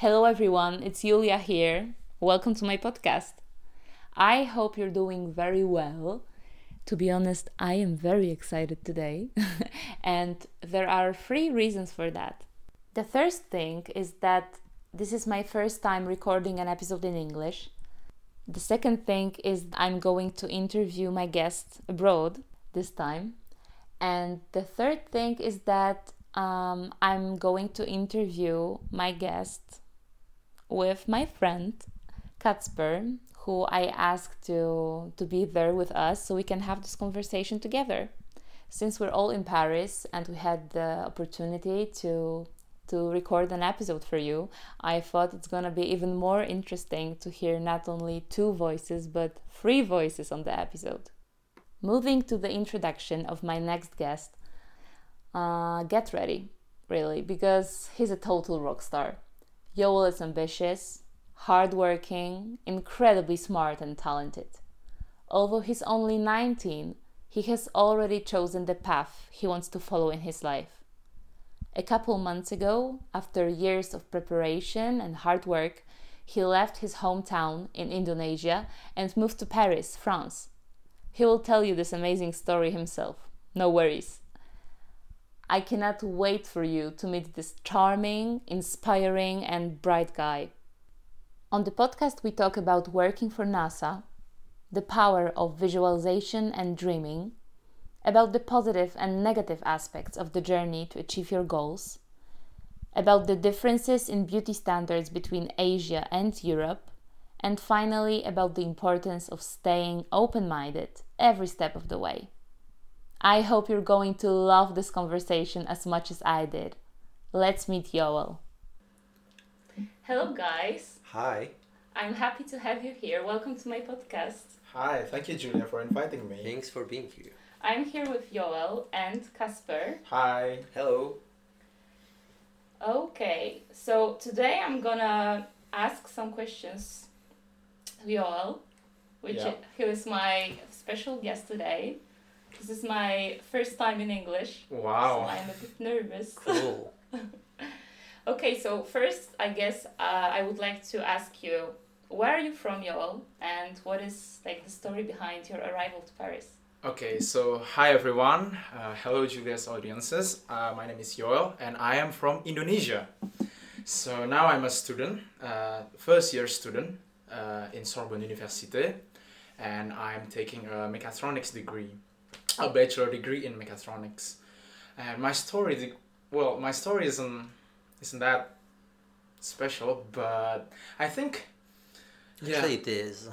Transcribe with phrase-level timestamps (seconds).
[0.00, 0.82] Hello, everyone.
[0.82, 1.90] It's Julia here.
[2.20, 3.34] Welcome to my podcast.
[4.16, 6.22] I hope you're doing very well.
[6.86, 9.28] To be honest, I am very excited today,
[10.02, 12.44] and there are three reasons for that.
[12.94, 14.54] The first thing is that
[14.94, 17.68] this is my first time recording an episode in English.
[18.48, 22.42] The second thing is I'm going to interview my guest abroad
[22.72, 23.34] this time.
[24.00, 29.79] And the third thing is that um, I'm going to interview my guest
[30.70, 31.74] with my friend
[32.40, 36.96] Kacper, who I asked to, to be there with us so we can have this
[36.96, 38.10] conversation together.
[38.68, 42.46] Since we're all in Paris and we had the opportunity to
[42.86, 44.48] to record an episode for you,
[44.80, 49.38] I thought it's gonna be even more interesting to hear not only two voices but
[49.48, 51.10] three voices on the episode.
[51.82, 54.36] Moving to the introduction of my next guest,
[55.32, 56.50] uh, get ready,
[56.88, 59.18] really, because he's a total rock star.
[59.76, 64.48] Joel is ambitious, hardworking, incredibly smart, and talented.
[65.28, 66.96] Although he's only 19,
[67.28, 70.80] he has already chosen the path he wants to follow in his life.
[71.76, 75.84] A couple months ago, after years of preparation and hard work,
[76.24, 78.66] he left his hometown in Indonesia
[78.96, 80.48] and moved to Paris, France.
[81.12, 83.28] He will tell you this amazing story himself.
[83.54, 84.19] No worries.
[85.52, 90.50] I cannot wait for you to meet this charming, inspiring, and bright guy.
[91.50, 94.04] On the podcast, we talk about working for NASA,
[94.70, 97.32] the power of visualization and dreaming,
[98.04, 101.98] about the positive and negative aspects of the journey to achieve your goals,
[102.94, 106.92] about the differences in beauty standards between Asia and Europe,
[107.40, 112.28] and finally about the importance of staying open minded every step of the way.
[113.20, 116.76] I hope you're going to love this conversation as much as I did.
[117.32, 118.40] Let's meet Joel.
[120.02, 120.98] Hello, guys.
[121.12, 121.50] Hi.
[121.94, 123.24] I'm happy to have you here.
[123.24, 124.44] Welcome to my podcast.
[124.72, 126.40] Hi, thank you, Julia, for inviting me.
[126.42, 127.32] Thanks for being here.
[127.60, 129.98] I'm here with Joel and Kacper.
[130.04, 130.60] Hi.
[130.72, 131.16] Hello.
[132.86, 137.08] Okay, so today I'm gonna ask some questions
[137.84, 138.62] to Joel,
[139.20, 139.54] which Yeah.
[139.76, 141.98] who is my special guest today.
[142.60, 145.26] This is my first time in English, so Wow.
[145.28, 146.34] I'm a bit nervous.
[146.34, 146.92] Cool.
[148.26, 151.64] Okay, so first, I guess uh, I would like to ask you,
[152.08, 156.12] where are you from, Joel, and what is like the story behind your arrival to
[156.12, 156.46] Paris?
[156.84, 158.56] Okay, so hi everyone.
[158.76, 160.42] Uh, hello, Julia's audiences.
[160.48, 163.08] Uh, my name is Joel, and I am from Indonesia.
[163.84, 167.00] So now I'm a student, uh, first year student
[167.32, 168.94] uh, in Sorbonne University,
[169.58, 171.90] and I'm taking a mechatronics degree,
[172.58, 174.36] a bachelor degree in mechatronics.
[174.98, 175.94] And my story,
[176.30, 177.48] well, my story isn't
[178.02, 178.54] isn't that
[179.40, 181.46] special, but I think,
[182.42, 182.56] yeah.
[182.56, 183.28] Actually, it is.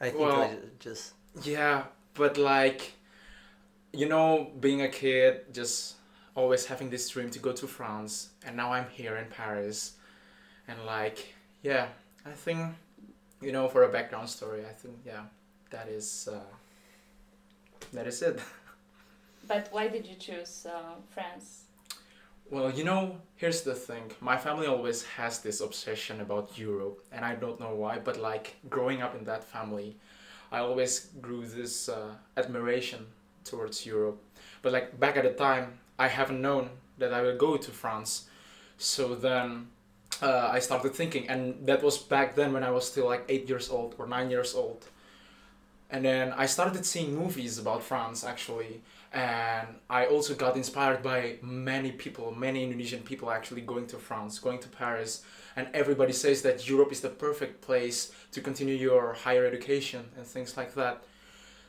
[0.00, 1.12] I think Well- I just
[1.42, 1.84] Yeah,
[2.14, 2.92] but like,
[3.92, 5.96] you know, being a kid, just
[6.34, 9.92] always having this dream to go to France, and now I'm here in Paris,
[10.68, 11.88] and like, yeah,
[12.26, 12.74] I think,
[13.40, 15.24] you know, for a background story, I think, yeah,
[15.70, 16.40] that is, uh,
[17.92, 18.40] that is it.
[19.46, 21.64] But why did you choose uh, France?
[22.50, 24.12] Well, you know, here's the thing.
[24.20, 28.56] My family always has this obsession about Europe, and I don't know why, but like
[28.68, 29.96] growing up in that family,
[30.50, 33.06] I always grew this uh, admiration
[33.44, 34.22] towards Europe.
[34.60, 38.28] But like back at the time, I haven't known that I will go to France.
[38.76, 39.68] So then
[40.20, 43.48] uh, I started thinking, and that was back then when I was still like eight
[43.48, 44.84] years old or nine years old.
[45.92, 48.80] And then I started seeing movies about France actually,
[49.12, 54.38] and I also got inspired by many people, many Indonesian people actually going to France,
[54.38, 55.22] going to Paris,
[55.54, 60.24] and everybody says that Europe is the perfect place to continue your higher education and
[60.26, 61.04] things like that.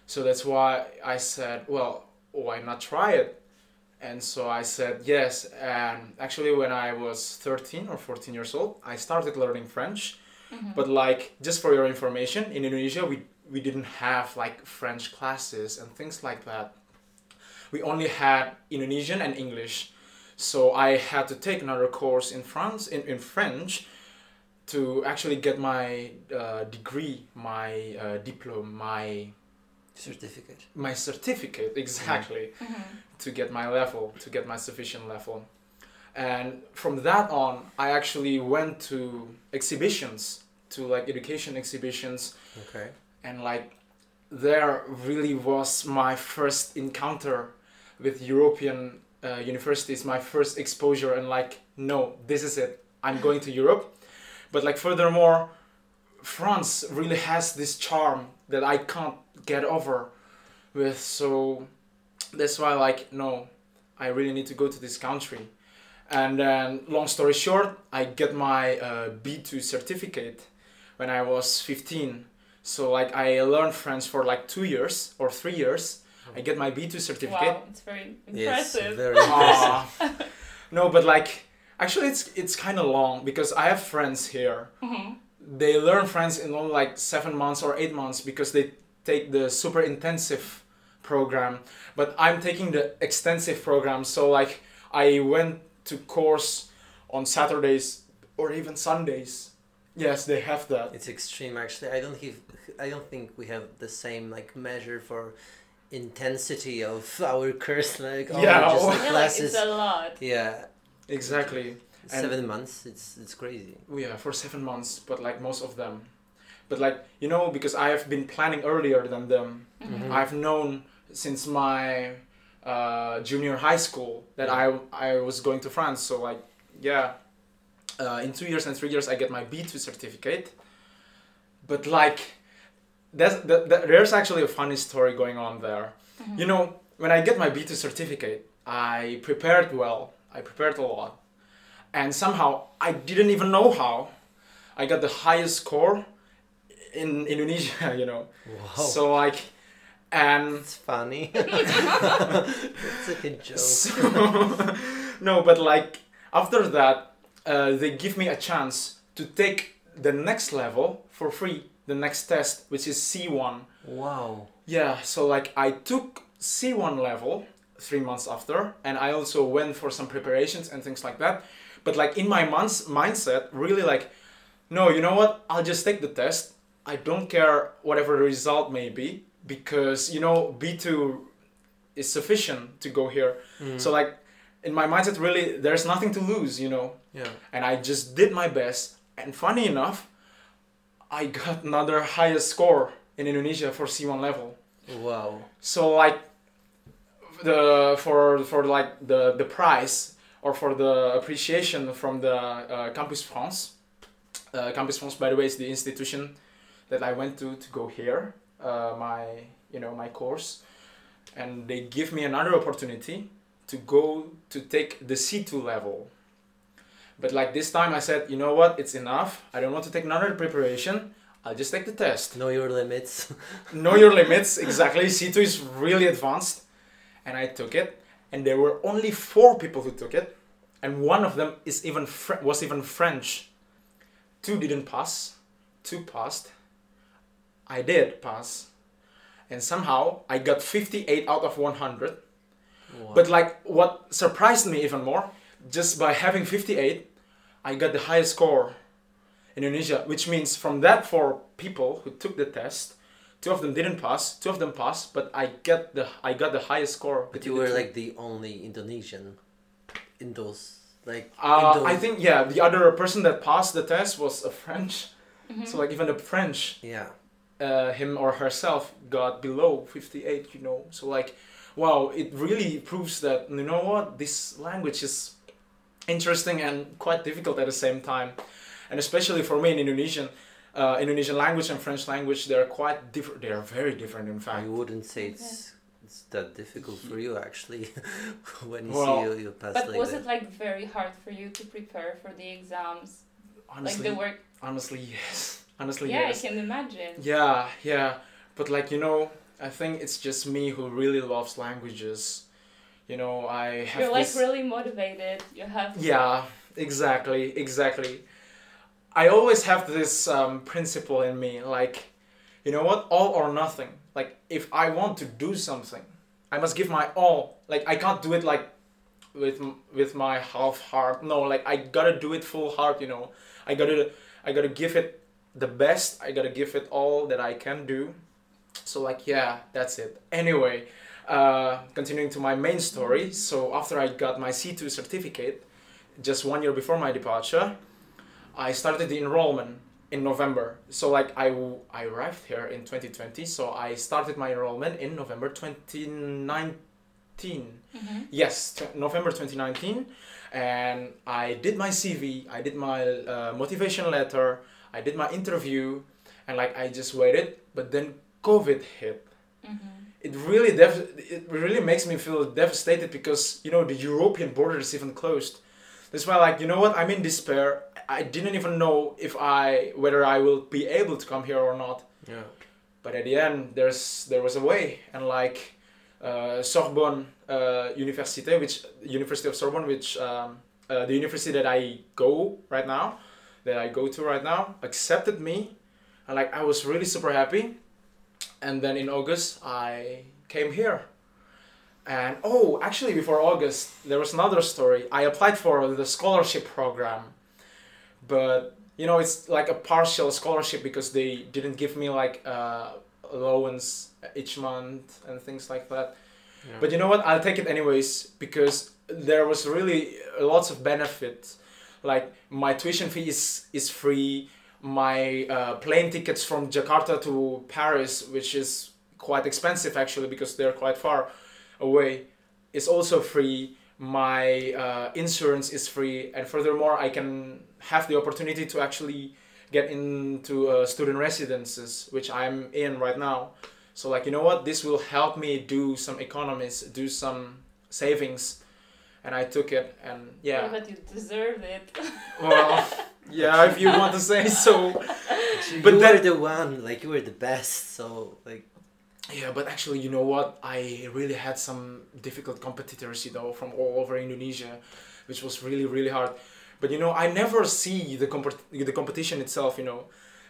[0.07, 3.41] So that's why I said, well, why not try it?
[3.99, 5.45] And so I said yes.
[5.45, 10.17] And actually, when I was 13 or 14 years old, I started learning French.
[10.51, 10.71] Mm-hmm.
[10.75, 13.23] But like, just for your information, in Indonesia, we
[13.53, 16.73] we didn't have like French classes and things like that.
[17.71, 19.75] We only had Indonesian and English.
[20.35, 23.87] So I had to take another course in France in, in French
[24.67, 29.27] to actually get my uh, degree, my uh, diploma, my
[29.93, 30.61] certificate.
[30.73, 32.53] my certificate exactly
[33.19, 35.45] to get my level, to get my sufficient level.
[36.15, 42.35] And from that on, I actually went to exhibitions, to like education exhibitions,
[42.69, 42.89] Okay.
[43.23, 43.77] And like
[44.31, 47.51] there really was my first encounter
[47.99, 52.83] with European uh, universities, my first exposure, and like, no, this is it.
[53.03, 53.93] I'm going to Europe.
[54.53, 55.49] but like furthermore
[56.21, 59.15] france really has this charm that i can't
[59.45, 60.09] get over
[60.73, 61.67] with so
[62.33, 63.47] that's why like no
[63.99, 65.49] i really need to go to this country
[66.09, 70.47] and then long story short i get my uh, b2 certificate
[70.97, 72.25] when i was 15
[72.63, 76.01] so like i learned french for like two years or three years
[76.35, 78.39] i get my b2 certificate Wow, it's very impressive.
[78.39, 78.97] Yes, impressive.
[78.97, 80.27] very impressive.
[80.71, 81.29] No, but like
[81.79, 84.69] actually, it's it's kind of long because I have friends here.
[84.81, 85.17] Mhm.
[85.59, 88.71] They learn French in only like seven months or eight months because they
[89.05, 90.63] take the super intensive
[91.03, 91.59] program.
[91.95, 94.61] But I'm taking the extensive program, so like
[94.91, 96.69] I went to course
[97.09, 98.01] on Saturdays
[98.37, 99.51] or even Sundays.
[99.95, 100.95] Yes, they have that.
[100.95, 101.91] It's extreme actually.
[101.91, 102.35] I don't have,
[102.79, 105.33] I don't think we have the same like measure for
[105.91, 108.91] intensity of our curse like oh, Yeah, just oh.
[108.97, 110.11] the Yeah, like it's a lot.
[110.19, 110.65] yeah,
[111.07, 111.77] Exactly.
[112.11, 112.85] And- seven months.
[112.85, 113.77] It's it's crazy.
[113.95, 116.01] Yeah, for seven months, but like most of them.
[116.69, 119.67] But like you know, because I have been planning earlier than them.
[119.81, 120.11] Mhm.
[120.11, 120.83] I've known
[121.13, 122.15] since my
[122.65, 126.01] uh, junior high school that I I was going to France.
[126.01, 126.41] So like
[126.81, 127.13] yeah,
[127.99, 130.51] uh, in two years and three years I get my B two certificate.
[131.67, 132.19] But like,
[133.13, 135.93] that's that, that, there's actually a funny story going on there.
[136.37, 140.13] You know, when I get my B two certificate, I prepared well.
[140.33, 141.19] I prepared a lot,
[141.93, 144.09] and somehow I didn't even know how.
[144.75, 146.05] I got the highest score
[146.93, 147.93] in Indonesia.
[147.99, 149.37] You know, Wow, so like,
[150.11, 151.31] and it's funny.
[151.35, 153.57] it's like a joke.
[153.57, 154.75] so,
[155.21, 155.99] no, but like
[156.31, 157.13] after that,
[157.45, 162.27] uh, they give me a chance to take the next level for free, the next
[162.27, 163.61] test, which is C1.
[163.85, 164.47] Wow.
[164.65, 167.45] Yeah, so like I took C1 level
[167.79, 171.43] three months after, and I also went for some preparations and things like that.
[171.83, 174.09] But like in my months mindset, really like,
[174.69, 175.43] no, you know what?
[175.49, 176.53] I'll just take the test.
[176.85, 181.19] I don't care whatever the result may be because you know B2
[181.95, 183.37] is sufficient to go here.
[183.59, 183.79] Mm.
[183.79, 184.17] So like
[184.63, 186.93] in my mindset, really, there's nothing to lose, you know.
[187.13, 187.27] yeah.
[187.51, 188.95] And I just did my best.
[189.17, 190.07] And funny enough,
[191.13, 194.57] I got another highest score in Indonesia for C1 level.
[194.99, 195.45] Wow.
[195.61, 196.17] So like
[197.43, 203.21] the for for like the the prize or for the appreciation from the uh, Campus
[203.21, 203.73] France.
[204.53, 206.35] Uh, Campus France, by the way, is the institution
[206.89, 208.33] that I went to to go here.
[208.59, 210.63] Uh, my you know my course,
[211.35, 213.29] and they give me another opportunity
[213.67, 216.09] to go to take the C two level.
[217.23, 218.77] But like this time, I said, you know what?
[218.81, 219.31] It's enough.
[219.53, 221.15] I don't want to take another preparation.
[221.45, 223.33] I'll just take the test Know your limits.
[223.73, 226.63] know your limits exactly c2 is really advanced
[227.25, 227.89] and i took it
[228.31, 230.27] and there were only four people who took it
[230.81, 233.49] and one of them is even Fr- was even french
[234.41, 235.35] two didn't pass
[235.83, 236.45] two passed
[237.67, 238.67] i did pass
[239.49, 242.17] and somehow i got 58 out of 100
[243.01, 243.11] Wow.
[243.15, 245.23] but like what surprised me even more
[245.77, 247.09] just by having 58
[247.63, 248.75] i got the highest score
[249.55, 252.95] in indonesia which means from that four people who took the test
[253.41, 256.51] two of them didn't pass two of them passed but i get the i got
[256.53, 257.73] the highest score But you were two.
[257.73, 259.37] like the only Indonesian
[260.19, 261.31] in those like.
[261.41, 264.49] uh, in those, i think yeah the other person that passed the test was a
[264.51, 265.09] french
[265.65, 267.09] so like even the french Yeah.
[267.61, 271.35] uh, him or herself got below 58 you know so like
[271.75, 275.35] wow it really proves that you know what this language is
[276.07, 278.31] interesting and quite difficult at the same time
[278.89, 280.29] and especially for me in indonesian
[280.75, 284.39] uh, indonesian language and french language they're quite different they are very different in I
[284.39, 285.73] fact wouldn't say it's
[286.05, 287.85] it's that difficult for you actually
[288.67, 290.21] when you Well, see you, you pass But like was that.
[290.21, 293.21] it like very hard for you to prepare for the exams?
[293.69, 294.39] honestly like the work?
[294.61, 297.13] honestly yes honestly Yeah, yes I can imagine.
[297.21, 298.15] Yeah, yeah.
[298.55, 302.43] But like, you know, I think it's just me who really loves languages.
[303.07, 305.43] You know, I have You're like this really motivated.
[305.53, 305.97] You have.
[305.97, 306.45] Yeah,
[306.75, 308.23] exactly, exactly.
[309.13, 312.05] I always have this um, principle in me like,
[312.65, 313.07] you know what?
[313.09, 313.89] All or nothing.
[314.15, 316.01] Like if I want to do something,
[316.51, 317.59] I must give my all.
[317.67, 318.69] Like I can't do it like
[319.33, 319.61] with
[319.93, 321.23] with my half heart.
[321.23, 323.01] No, like I gotta do it full heart.
[323.01, 323.31] You know,
[323.67, 324.11] I gotta
[324.45, 325.21] I gotta give it
[325.55, 326.21] the best.
[326.21, 328.13] I gotta give it all that I can do.
[328.85, 330.21] So like yeah, that's it.
[330.31, 330.87] Anyway,
[331.27, 333.31] uh, continuing to my main story.
[333.31, 335.63] So after I got my C two certificate,
[336.21, 337.75] just one year before my departure,
[338.57, 339.77] I started the enrollment
[340.11, 340.77] in November.
[340.89, 345.15] So like I, w- I arrived here in 2020, so I started my enrollment in
[345.15, 347.79] November 2019.
[347.95, 348.27] Mhm.
[348.31, 350.05] Yes, t- November 2019.
[350.53, 354.59] and I did my CV, I did my uh, motivation letter,
[354.93, 356.03] I did my interview,
[356.47, 357.57] and like I just waited.
[357.73, 358.13] But then
[358.43, 359.25] COVID hit.
[360.23, 364.79] It really def- it really makes me feel devastated because you know the European border
[364.79, 365.59] is even closed.
[366.11, 367.83] That's why like you know what I'm in despair.
[368.07, 371.75] I didn't even know if I whether I will be able to come here or
[371.77, 372.03] not.
[372.27, 372.43] Yeah.
[373.03, 375.73] But at the end, there's there was a way, and like
[376.21, 381.99] uh, Sorbonne uh, Université, which University of Sorbonne, which um, uh, the university that I
[382.15, 383.19] go right now,
[383.65, 385.75] that I go to right now, accepted me,
[386.27, 387.75] and like I was really super happy.
[388.63, 391.01] And then in August, I came here.
[392.05, 395.05] And oh, actually, before August, there was another story.
[395.11, 397.21] I applied for the scholarship program,
[398.27, 402.93] but you know, it's like a partial scholarship because they didn't give me like uh,
[403.31, 406.15] allowance each month and things like that.
[406.67, 406.75] Yeah.
[406.79, 407.25] But you know what?
[407.25, 411.57] I'll take it anyways because there was really lots of benefits.
[412.03, 414.49] Like my tuition fee is, is free.
[414.83, 420.73] My uh, plane tickets from Jakarta to Paris, which is quite expensive actually because they're
[420.73, 421.29] quite far
[421.79, 422.25] away,
[422.73, 423.77] is also free.
[423.97, 429.35] My uh, insurance is free, and furthermore, I can have the opportunity to actually
[429.71, 433.51] get into uh, student residences, which I'm in right now.
[433.93, 437.59] So like you know what, this will help me do some economies, do some
[437.89, 438.62] savings,
[439.23, 441.85] and I took it, and yeah, but you deserve it.
[442.41, 442.85] well,
[443.31, 444.91] yeah, if you want to say so.
[444.91, 447.95] So But you then- were the one, like you were the best.
[447.95, 448.65] So like,
[449.31, 450.59] Yeah, but actually, you know what?
[450.61, 454.73] I really had some difficult competitors, you know, from all over Indonesia,
[455.27, 456.31] which was really, really hard.
[456.81, 459.77] But you know, I never see the comp- the competition itself.
[459.79, 460.01] You know,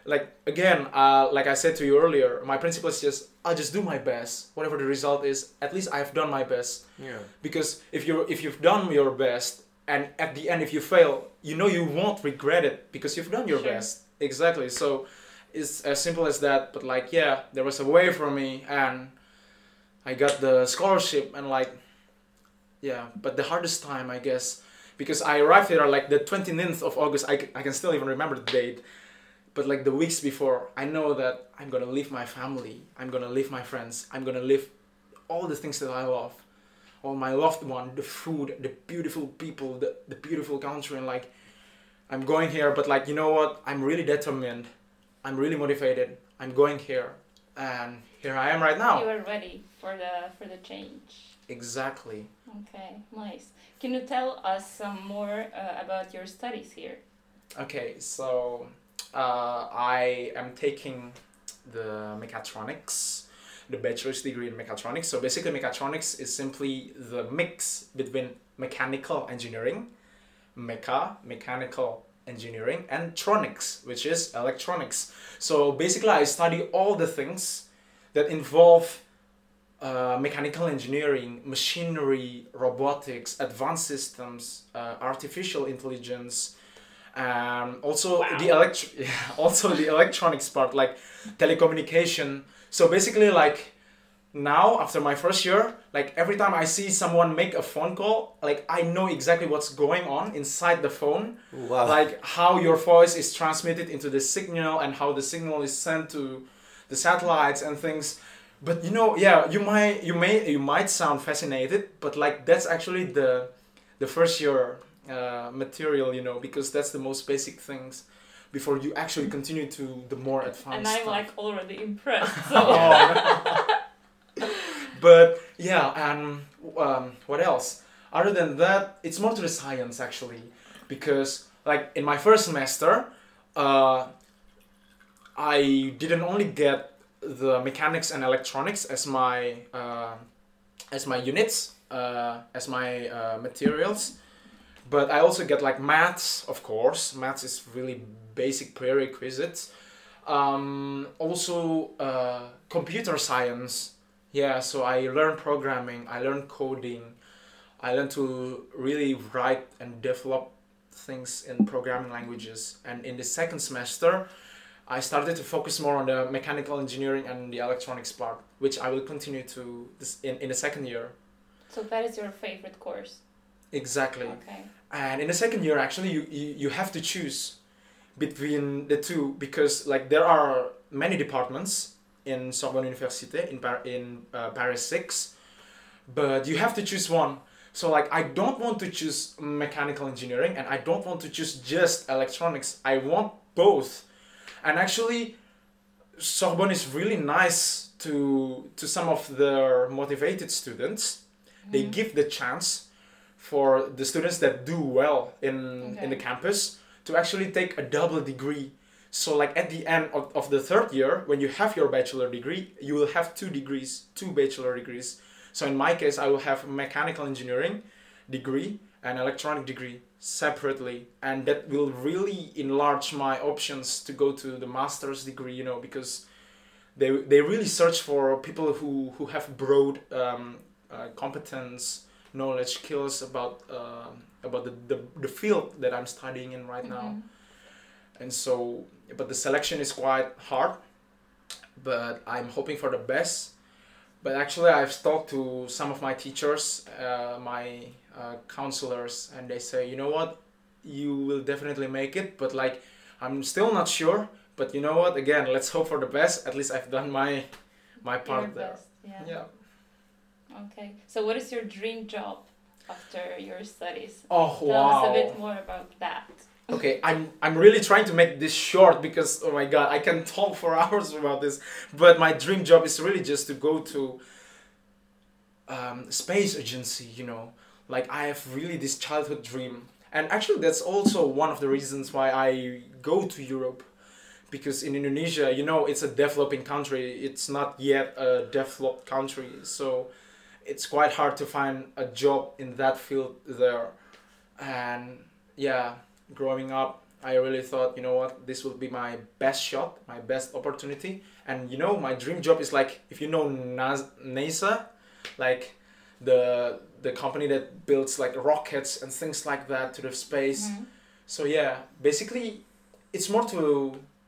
[0.06, 3.74] like again, uh, like I said to you earlier, my principle is just I'll just
[3.74, 5.54] do my best, whatever the result is.
[5.62, 6.86] At least I've done my best.
[7.00, 10.82] yeah, Because if you if you've done your best, and at the end if you
[10.82, 13.72] fail, you know you won't regret it because you've done your Sure.
[13.74, 14.02] best.
[14.20, 14.70] Exactly.
[14.70, 15.08] So
[15.54, 16.74] it's as simple as that.
[16.74, 19.12] But like yeah, there was a way for me, and
[20.06, 21.72] I got the scholarship, and like
[22.82, 23.08] yeah.
[23.22, 24.62] But the hardest time, I guess,
[24.98, 27.26] because I arrived here like the 29th of August.
[27.30, 28.82] i, I can still even remember the date.
[29.54, 32.82] But like the weeks before, I know that I'm gonna leave my family.
[32.98, 34.08] I'm gonna leave my friends.
[34.12, 34.70] I'm gonna leave
[35.28, 36.34] all the things that I love
[37.04, 41.32] all my loved one, the food, the beautiful people, the, the beautiful country, and like
[42.10, 43.62] I'm going here, but like you know what?
[43.66, 44.66] I'm really determined.
[45.24, 46.18] I'm really motivated.
[46.40, 47.14] I'm going here,
[47.58, 49.02] and here I am right now.
[49.04, 51.36] You are ready for the for the change.
[51.50, 52.26] Exactly.
[52.62, 53.48] Okay, nice.
[53.80, 57.00] Can you tell us some more uh, about your studies here?
[57.60, 58.68] Okay, so
[59.14, 61.12] uh, I am taking
[61.72, 63.24] the mechatronics,
[63.70, 65.06] the bachelor's degree in mechatronics.
[65.06, 69.88] So basically, mechatronics is simply the mix between mechanical engineering,
[70.58, 75.14] mecha, mechanical engineering, and tronics, which is electronics.
[75.40, 77.68] So basically, I study all the things
[78.14, 79.02] that involve
[79.82, 86.56] uh, mechanical engineering, machinery, robotics, advanced systems, uh, artificial intelligence,
[87.16, 88.38] um, also Wow.
[88.40, 90.98] the elect- yeah, also the electronics part, like
[91.38, 92.44] telecommunication.
[92.70, 93.74] So basically, like
[94.34, 98.38] now after my first year, like every time I see someone make a phone call,
[98.42, 101.88] like I know exactly what's going on inside the phone wow.
[101.88, 106.10] like how your voice is transmitted into the signal and how the signal is sent
[106.12, 106.48] to
[106.90, 108.20] the satellites and things
[108.62, 112.66] but you know yeah you might you may you might sound fascinated but like that's
[112.66, 113.48] actually the
[114.00, 114.80] the first year
[115.10, 118.04] uh, material you know because that's the most basic things
[118.52, 121.08] before you actually continue to the more advanced and I'm stuff.
[121.08, 122.34] like already impressed.
[122.50, 123.80] So Oh.
[125.02, 126.42] but yeah and
[126.78, 130.42] um, what else other than that it's more to the science actually
[130.88, 133.06] because like in my first semester
[133.56, 134.08] uh,
[135.38, 140.14] i didn't only get the mechanics and electronics as my uh,
[140.92, 144.18] as my units uh, as my uh, materials
[144.94, 147.16] but i also get like maths of course.
[147.16, 147.98] Maths is really
[148.36, 149.58] basic prerequisite
[150.26, 153.74] um, also uh, computer science.
[154.32, 157.04] Yeah so i learned programming i learned coding.
[157.88, 158.24] I learned to
[158.88, 160.44] really write and develop
[161.08, 162.78] things in programming languages.
[162.86, 164.12] And in the second semester
[164.98, 168.88] i started to focus more on the mechanical engineering and the electronics part which i
[168.94, 169.64] will continue to
[170.00, 171.06] this in, in the second year.
[171.76, 173.14] So that is your favorite course.
[173.82, 174.28] exactly.
[174.38, 174.62] Okay.
[174.94, 177.56] And in the second year actually you, you, you have to choose
[178.18, 181.96] between the two because like there are many departments
[182.26, 185.36] in Sorbonne Université in, Par- in uh, Paris 6
[186.14, 187.40] but you have to choose one
[187.74, 191.56] So like I don't want to choose mechanical engineering and I don't want to choose
[191.56, 192.80] just electronics.
[192.86, 194.06] I want both.
[194.64, 195.36] And actually
[196.20, 201.24] Sorbonne is really nice to to some of their motivated students.
[201.72, 202.90] They give the chance
[203.44, 208.22] for the students that do well in in the campus to actually take a double
[208.22, 208.72] degree.
[209.12, 212.32] So like at the end of, of the third year, when you have your bachelor
[212.32, 215.22] degree, you will have two degrees, two bachelor degrees.
[215.52, 217.84] So in my case, I will have mechanical engineering
[218.30, 224.48] degree and electronic degree separately, and that will really enlarge my options to go to
[224.64, 225.56] the master's degree.
[225.60, 226.12] You know, because
[226.96, 230.44] they they really search for people who who have broad um,
[230.90, 234.08] uh, competence, knowledge, skills about uh,
[234.44, 237.08] about the, the the field that I'm studying in right now.
[237.16, 237.22] Mhm.
[238.22, 238.86] and so
[239.18, 240.74] but the selection is quite hard
[241.84, 243.52] but i'm hoping for the best.
[244.24, 247.88] But actually i've talked to some of my teachers uh, my
[248.20, 250.30] uh, counselors and they say you know what?
[250.84, 252.76] You will definitely make it but like
[253.22, 254.30] i'm still not sure.
[254.56, 255.18] But you know what?
[255.18, 256.48] Again let's hope for the best.
[256.48, 257.44] At least i've done my
[258.10, 258.78] my part there.
[259.04, 259.24] Yeah.
[259.28, 259.44] yeah
[260.66, 260.92] Okay.
[261.08, 262.38] So, what is your dream job
[262.90, 264.24] after your studies?
[264.30, 266.30] oh Tell wow us a bit more about that.
[266.70, 270.24] okay i'm i'm really trying to make this short because oh my god i can
[270.38, 271.60] talk for hours about this
[272.04, 274.20] but my dream job is really just to go to
[275.68, 277.52] um, space agency you know
[277.88, 282.14] like i have really this childhood dream and actually that's also one of the reasons
[282.14, 283.84] why i go to europe
[284.50, 289.50] because in indonesia you know it's a developing country it's not yet a developed country
[289.64, 290.08] so
[290.66, 293.92] it's quite hard to find a job in that field there.
[294.60, 295.20] And
[295.56, 295.96] yeah
[296.34, 300.20] growing up i really thought you know what this will be my best shot my
[300.20, 301.24] best opportunity.
[301.48, 304.86] And you know my dream job is like if you know Nas- nasa
[305.38, 305.76] like
[306.22, 310.68] the the company that builds like rockets and things like that to the space.
[310.70, 310.86] Mhm.
[311.26, 312.48] so yeah basically
[313.12, 313.60] it's more to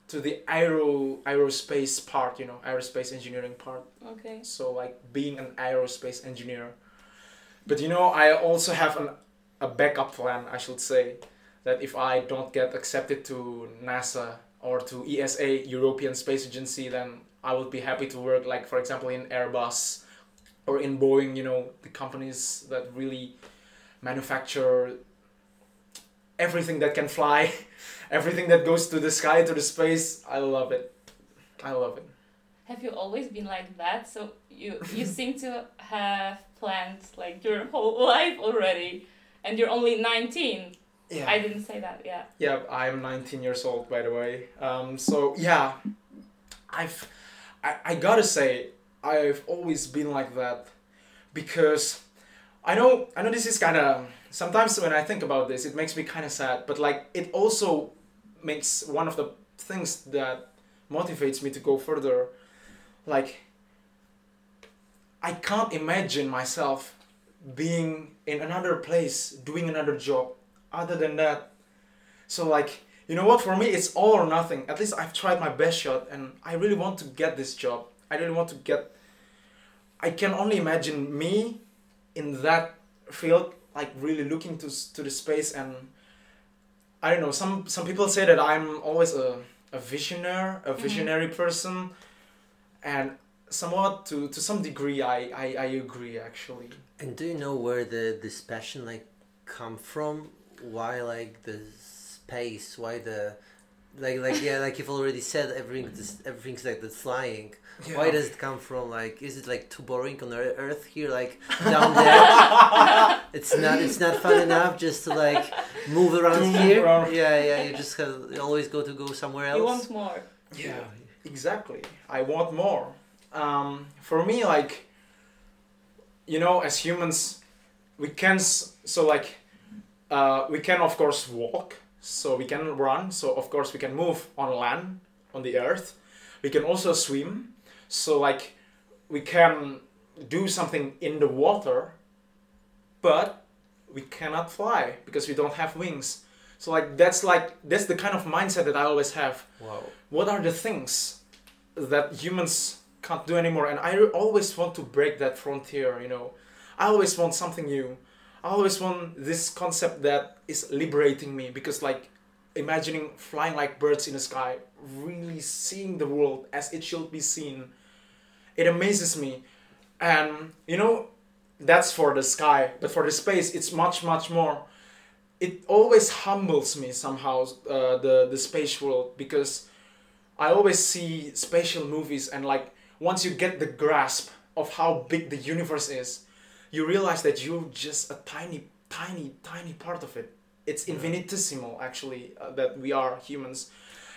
[0.08, 3.84] to the aero aerospace part you know aerospace engineering part.
[4.06, 4.40] Okay.
[4.44, 6.74] so like being an aerospace engineer.
[7.68, 9.10] But you know i also have an,
[9.60, 11.16] a backup plan i should say
[11.64, 17.22] that if i don't get accepted to nasa or to esa european space agency then
[17.44, 20.04] i would be happy to work like for example in airbus
[20.68, 23.36] or in boeing you know the companies that really
[24.02, 24.98] manufacture
[26.38, 27.52] everything that can fly
[28.12, 30.94] everything that goes to the sky to the space i love it
[31.64, 32.08] i love it
[32.66, 34.10] Have you always been like that?
[34.10, 39.06] So you you seem to have planned like your whole life already,
[39.46, 40.74] and you're only nineteen.
[41.18, 42.02] yeah I didn't say that.
[42.02, 42.24] Yeah.
[42.46, 44.50] Yeah, I'm 19 years old, by the way.
[44.58, 45.78] Um, so yeah,
[46.74, 46.98] I've,
[47.64, 50.66] I, I gotta say, I've always been like that,
[51.38, 52.02] because
[52.66, 55.76] I know, I know this is kind of sometimes when I think about this, it
[55.76, 57.92] makes me kind of sad, but like it also
[58.44, 60.50] makes one of the things that
[60.92, 62.28] motivates me to go further.
[63.06, 63.38] Like,
[65.24, 66.96] I can't imagine myself
[67.56, 70.34] being in another place doing another job
[70.74, 71.52] other than that.
[72.28, 73.42] So like you know what?
[73.42, 74.66] For me it's all or nothing.
[74.68, 77.86] At least i've tried my best shot and i really want to get this job.
[78.12, 78.92] I really want to get
[80.02, 81.62] i can only imagine me
[82.16, 82.76] in that
[83.10, 85.76] field like really looking to to the space and
[87.04, 89.38] i don't know some some people say that i'm always a
[89.72, 90.82] a visionary a mm-hmm.
[90.82, 91.90] visionary person
[92.84, 93.12] and
[93.50, 97.84] somewhat to to some degree i i, I agree actually And do you know where
[97.84, 99.06] the this passion like
[99.46, 100.30] come from?
[100.62, 102.78] Why like the space?
[102.78, 103.36] Why the
[103.98, 107.56] like like yeah like you've already said everything this, everything's like the flying.
[107.94, 108.90] Why does it come from?
[108.90, 111.10] Like is it like too boring on Ear- Earth here?
[111.10, 115.46] Like down there, it's not it's not fun enough just to like
[115.90, 116.84] move around move here.
[116.86, 117.14] around.
[117.14, 119.58] Yeah yeah you just have, you always go to go somewhere else.
[119.60, 120.24] You want more.
[120.56, 120.84] yeah
[121.26, 122.86] exactly i want more
[123.34, 124.86] um, for me like
[126.28, 127.42] you know as humans
[127.98, 129.38] we can so like
[130.12, 133.94] uh, we can of course walk so we can run so of course we can
[133.96, 135.00] move on land
[135.34, 135.96] on the earth
[136.44, 137.50] we can also swim
[137.96, 138.54] so like
[139.08, 139.80] we can
[140.28, 141.94] do something in the water
[143.02, 143.46] but
[143.94, 146.24] we cannot fly because we don't have wings.
[146.58, 149.46] So like that's like that's the kind of mindset that i always have.
[149.60, 149.84] Wow.
[150.10, 151.22] what are the things
[151.76, 153.68] that humans can't do anymore?
[153.68, 156.34] And i always want to break that frontier you know.
[156.78, 157.98] I always want something new.
[158.44, 162.10] I always want this concept that is liberating me because like
[162.56, 164.58] imagining flying like birds in the sky
[164.98, 167.70] really seeing the world as it should be seen
[168.56, 169.44] it amazes me
[170.00, 171.08] and you know
[171.60, 174.64] that's for the sky, but for the space, it's much much more.
[175.40, 179.68] It always humbles me somehow uh, the the space world because
[180.38, 185.30] I always see spatial movies and like once you get the grasp of how big
[185.30, 186.26] the universe is,
[186.72, 190.34] you realize that you're just a tiny tiny tiny part of it.
[190.66, 193.72] It's infinitesimal actually uh, that we are humans,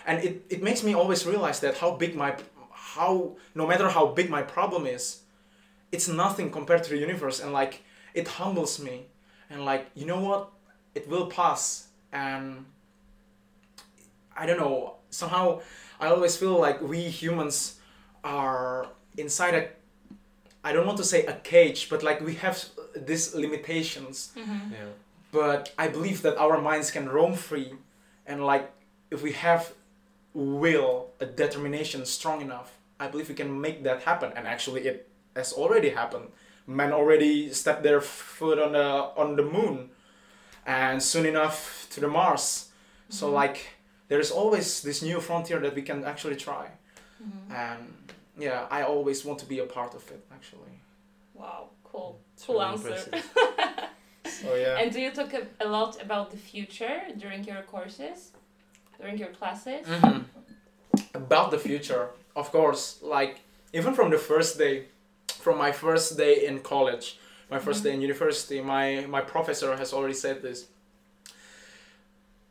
[0.05, 2.35] and it, it makes me always realize that how big my
[2.95, 5.21] how no matter how big my problem is,
[5.91, 7.39] it's nothing compared to the universe.
[7.39, 7.81] And like
[8.13, 9.05] it humbles me.
[9.49, 10.49] And like you know what?
[10.95, 11.87] It will pass.
[12.11, 12.65] And
[14.35, 14.95] i don't know.
[15.09, 15.61] Somehow
[15.99, 17.79] i always feel like we humans
[18.23, 19.63] are inside a
[20.63, 22.55] i don't want to say a cage but like we have
[22.95, 24.31] these limitations.
[24.37, 24.73] Mm-hmm.
[24.73, 24.91] Yeah.
[25.31, 27.71] but i believe that our minds can roam free.
[28.29, 28.65] And like
[29.11, 29.61] if we have
[30.33, 32.69] will a determination strong enough
[32.99, 36.27] i believe we can make that happen and actually it has already happened
[36.67, 38.87] men already stepped their foot on the
[39.21, 39.89] on the moon
[40.65, 42.69] and soon enough to the mars
[43.09, 43.33] so Mhm.
[43.41, 43.57] like
[44.07, 46.65] there's always this new frontier that we can actually try
[47.21, 47.51] Mhm.
[47.63, 50.73] and yeah i always want to be a part of it actually
[51.33, 52.19] Wow, cool.
[52.45, 52.97] Cool answer.
[54.25, 55.31] so yeah And do you talk
[55.61, 58.31] a, lot about the future during your courses,
[58.99, 59.87] during your classes?
[59.87, 60.25] Mhm.
[61.13, 62.99] About the future, of course.
[63.01, 63.39] Like
[63.73, 64.85] even from the first day,
[65.41, 67.17] from my first day in college,
[67.51, 67.83] my 1st Mhm.
[67.83, 70.67] day in university, my my professor has already said this.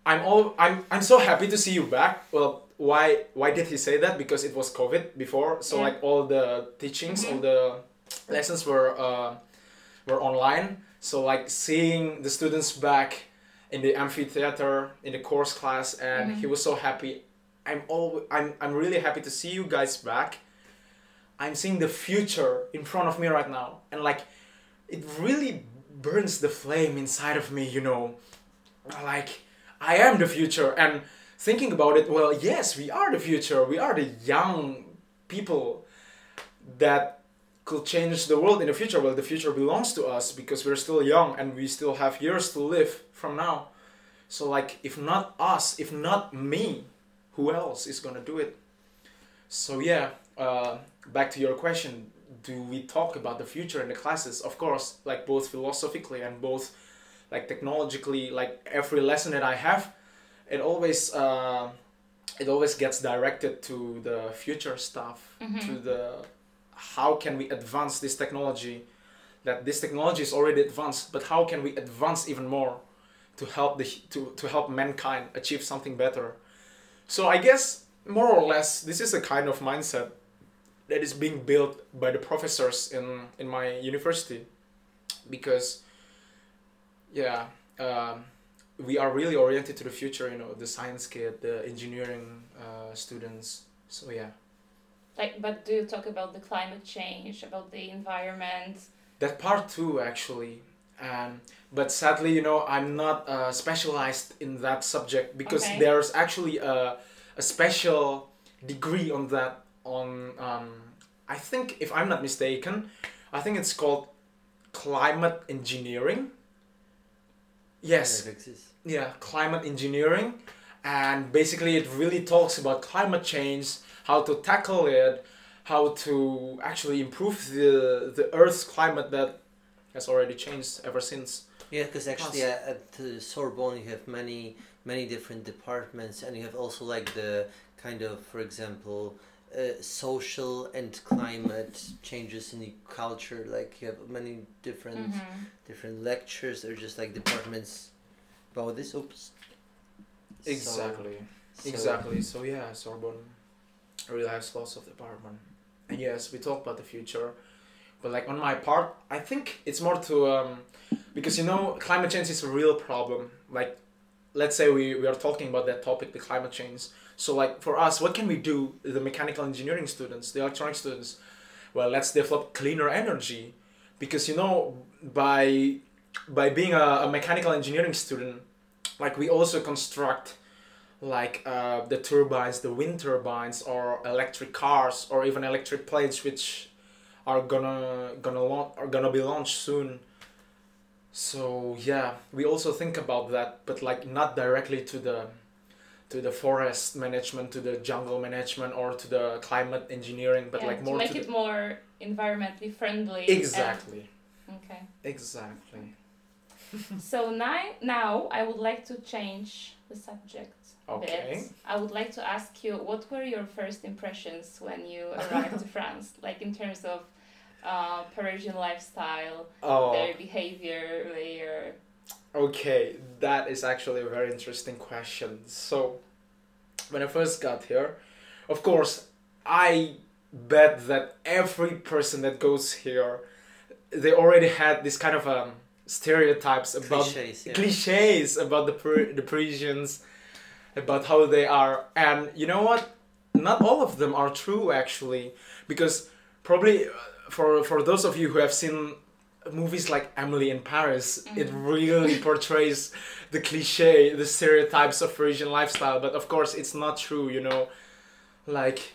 [0.06, 2.24] I'm all I'm I'm so happy to see you back.
[2.32, 4.16] Well, why why did he say that?
[4.18, 5.82] Because it was COVID before, so Yeah.
[5.86, 7.42] like all the teachings, all Mhm.
[7.42, 7.74] the
[8.28, 9.34] lessons were uh,
[10.06, 10.82] were online.
[11.00, 13.10] So like seeing the students back
[13.70, 16.40] in the amphitheater in the course class, and Mhm.
[16.40, 17.22] he was so happy.
[17.68, 20.38] I'm all I'm I'm really happy to see you guys back.
[21.38, 24.22] I'm seeing the future in front of me right now, and like
[24.88, 27.68] it really burns the flame inside of me.
[27.68, 28.14] You know,
[29.02, 29.40] like
[29.80, 31.02] I am the future, and
[31.38, 33.64] thinking about it, well, yes, we are the future.
[33.64, 34.84] We are the young
[35.28, 35.84] people
[36.78, 37.20] that
[37.64, 38.98] could change the world in the future.
[38.98, 42.52] Well, the future belongs to us because we're still young and we still have years
[42.54, 43.68] to live from now.
[44.28, 46.84] So, like, if not us, if not me,
[47.38, 48.56] who else is gonna do it?
[49.48, 50.78] So, yeah, uh,
[51.12, 52.10] back to your question
[52.42, 54.40] do we talk about the future in the classes?
[54.42, 56.64] Of course, like, both philosophically and both,
[57.32, 59.82] like, technologically, like, every lesson that I have,
[60.50, 61.14] it always.
[61.14, 61.70] Uh,
[62.40, 65.60] it always gets directed to the future stuff, Mhm.
[65.66, 66.00] to the
[66.96, 68.76] how can we advance this technology
[69.44, 72.74] that this technology is already advanced but how can we advance even more
[73.36, 76.26] to help the to, to help mankind achieve something better
[77.08, 80.12] so i guess more or less this is a kind of mindset
[80.88, 84.46] that is being built by the professors in in my university.
[85.30, 85.82] Because
[87.12, 87.46] yeah
[87.78, 88.24] um,
[88.78, 92.94] we are really oriented to the future you know the science kid the engineering uh,
[92.94, 93.62] students.
[93.88, 94.30] So yeah.
[95.16, 98.76] Like, but do you talk about the climate change, about the environment?
[99.18, 100.62] that part too actually
[101.00, 101.40] um,
[101.72, 105.78] but sadly you know i'm not uh, specialized in that subject because Okay.
[105.78, 106.96] there's actually a,
[107.36, 108.30] a special
[108.66, 110.68] degree on that on um,
[111.28, 112.90] i think if i'm not mistaken
[113.32, 114.08] i think it's called
[114.72, 116.30] climate engineering.
[117.80, 118.26] Yes.
[118.84, 120.34] Yeah climate engineering.
[120.84, 125.24] And basically it really talks about climate change how to tackle it
[125.64, 129.40] how to actually improve the the earth's climate that
[129.94, 134.56] has already changed ever since Yeah, because actually at, at the Sorbonne you have many
[134.84, 137.46] many different departments, and you have also like the
[137.76, 139.14] kind of, for example,
[139.54, 143.44] uh, social and climate changes in the culture.
[143.46, 145.20] Like you have many different Mhm.
[145.66, 147.90] different lectures or just like departments
[148.52, 148.94] about this.
[148.94, 149.30] Oops.
[150.42, 151.16] So- exactly
[151.54, 153.22] so- exactly so yeah sorbonne
[154.08, 155.38] really has lots of department
[155.88, 157.34] and yes we talk about the future
[158.02, 160.58] but like on my part i think it's more to um,
[161.14, 163.30] because you know climate change is a real problem.
[163.50, 163.76] Like
[164.34, 166.88] let's say we, we are talking about that topic the climate change.
[167.16, 171.18] So like for us what can we do the mechanical engineering students the electronic students?
[171.74, 173.54] Well let's develop cleaner energy
[173.98, 175.76] because you know by
[176.28, 178.42] by being a, a mechanical engineering student
[178.98, 180.34] like we also construct
[181.00, 186.67] like uh, the turbines the wind turbines or electric cars or even electric planes which
[187.28, 189.88] are gonna gonna launch are gonna be launched soon
[191.12, 195.26] so yeah we also think about that but like not directly to the
[196.08, 200.68] to the forest management to the jungle management or to the climate engineering but Yeah,
[200.68, 203.24] like to more make to it the, more environmentally friendly.
[203.28, 204.08] and- exactly
[204.58, 204.80] Okay.
[205.04, 205.84] Exactly.
[206.98, 210.54] so now, now I would like to change the subject
[210.88, 211.24] Okay.
[211.42, 211.52] bit.
[211.66, 215.68] I would like to ask you what were your first impressions when you arrived to
[215.76, 217.00] France, like in terms of
[217.64, 219.92] uh, Parisian lifestyle, Oh.
[219.92, 221.74] their behavior, their
[222.34, 225.40] Okay, that is actually a very interesting question.
[225.46, 225.98] So,
[226.90, 227.96] when I first got here,
[228.48, 229.06] of course,
[229.44, 229.94] I
[230.32, 233.20] bet that every person that goes here,
[233.90, 235.52] they already had this kind of um,
[235.86, 237.52] stereotypes about Cliches, yeah.
[237.54, 240.04] cliches about the Par- the Parisians,
[240.76, 242.94] about how they are, and you know what?
[243.34, 245.32] Not all of them are true actually,
[245.66, 246.10] because
[246.42, 246.90] probably uh,
[247.30, 248.94] for for those of you who have seen
[249.52, 252.92] movies like Emily in Paris, it really portrays
[253.30, 256.00] the cliche, the stereotypes of Parisian lifestyle.
[256.00, 257.28] But of course, it's not true.
[257.28, 257.68] You know,
[258.46, 258.92] like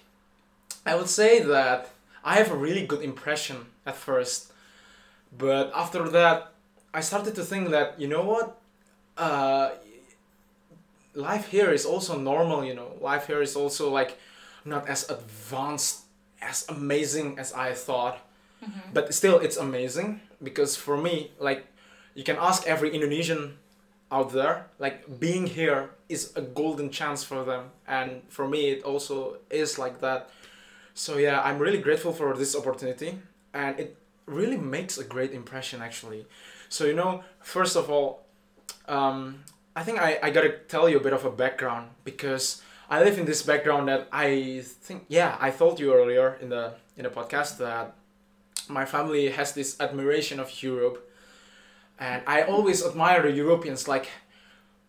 [0.86, 1.90] I would say that
[2.24, 4.52] I have a really good impression at first,
[5.38, 6.54] but after that,
[6.94, 8.60] I started to think that you know what,
[9.18, 9.72] uh,
[11.16, 12.64] life here is also normal.
[12.64, 14.18] You know, life here is also like
[14.66, 16.03] not as advanced,
[16.44, 18.20] as amazing as I thought.
[18.94, 21.66] But still it's amazing because for me like
[22.16, 23.58] you can ask every indonesian
[24.10, 27.72] out there like being here is a golden chance for them.
[27.88, 30.30] And for me it also is like that.
[30.94, 33.20] So yeah i'm really grateful for this opportunity.
[33.54, 36.26] And it really makes a great impression actually.
[36.70, 38.24] So you know first of all
[38.88, 39.44] um,
[39.76, 43.18] i think I, I gotta tell you a bit of a background because i live
[43.18, 47.10] in this background that i think yeah i told you earlier in the in the
[47.10, 47.96] podcast that
[48.70, 51.10] my family has this admiration of Europe,
[52.00, 53.88] and I always admire the Europeans.
[53.88, 54.10] Like,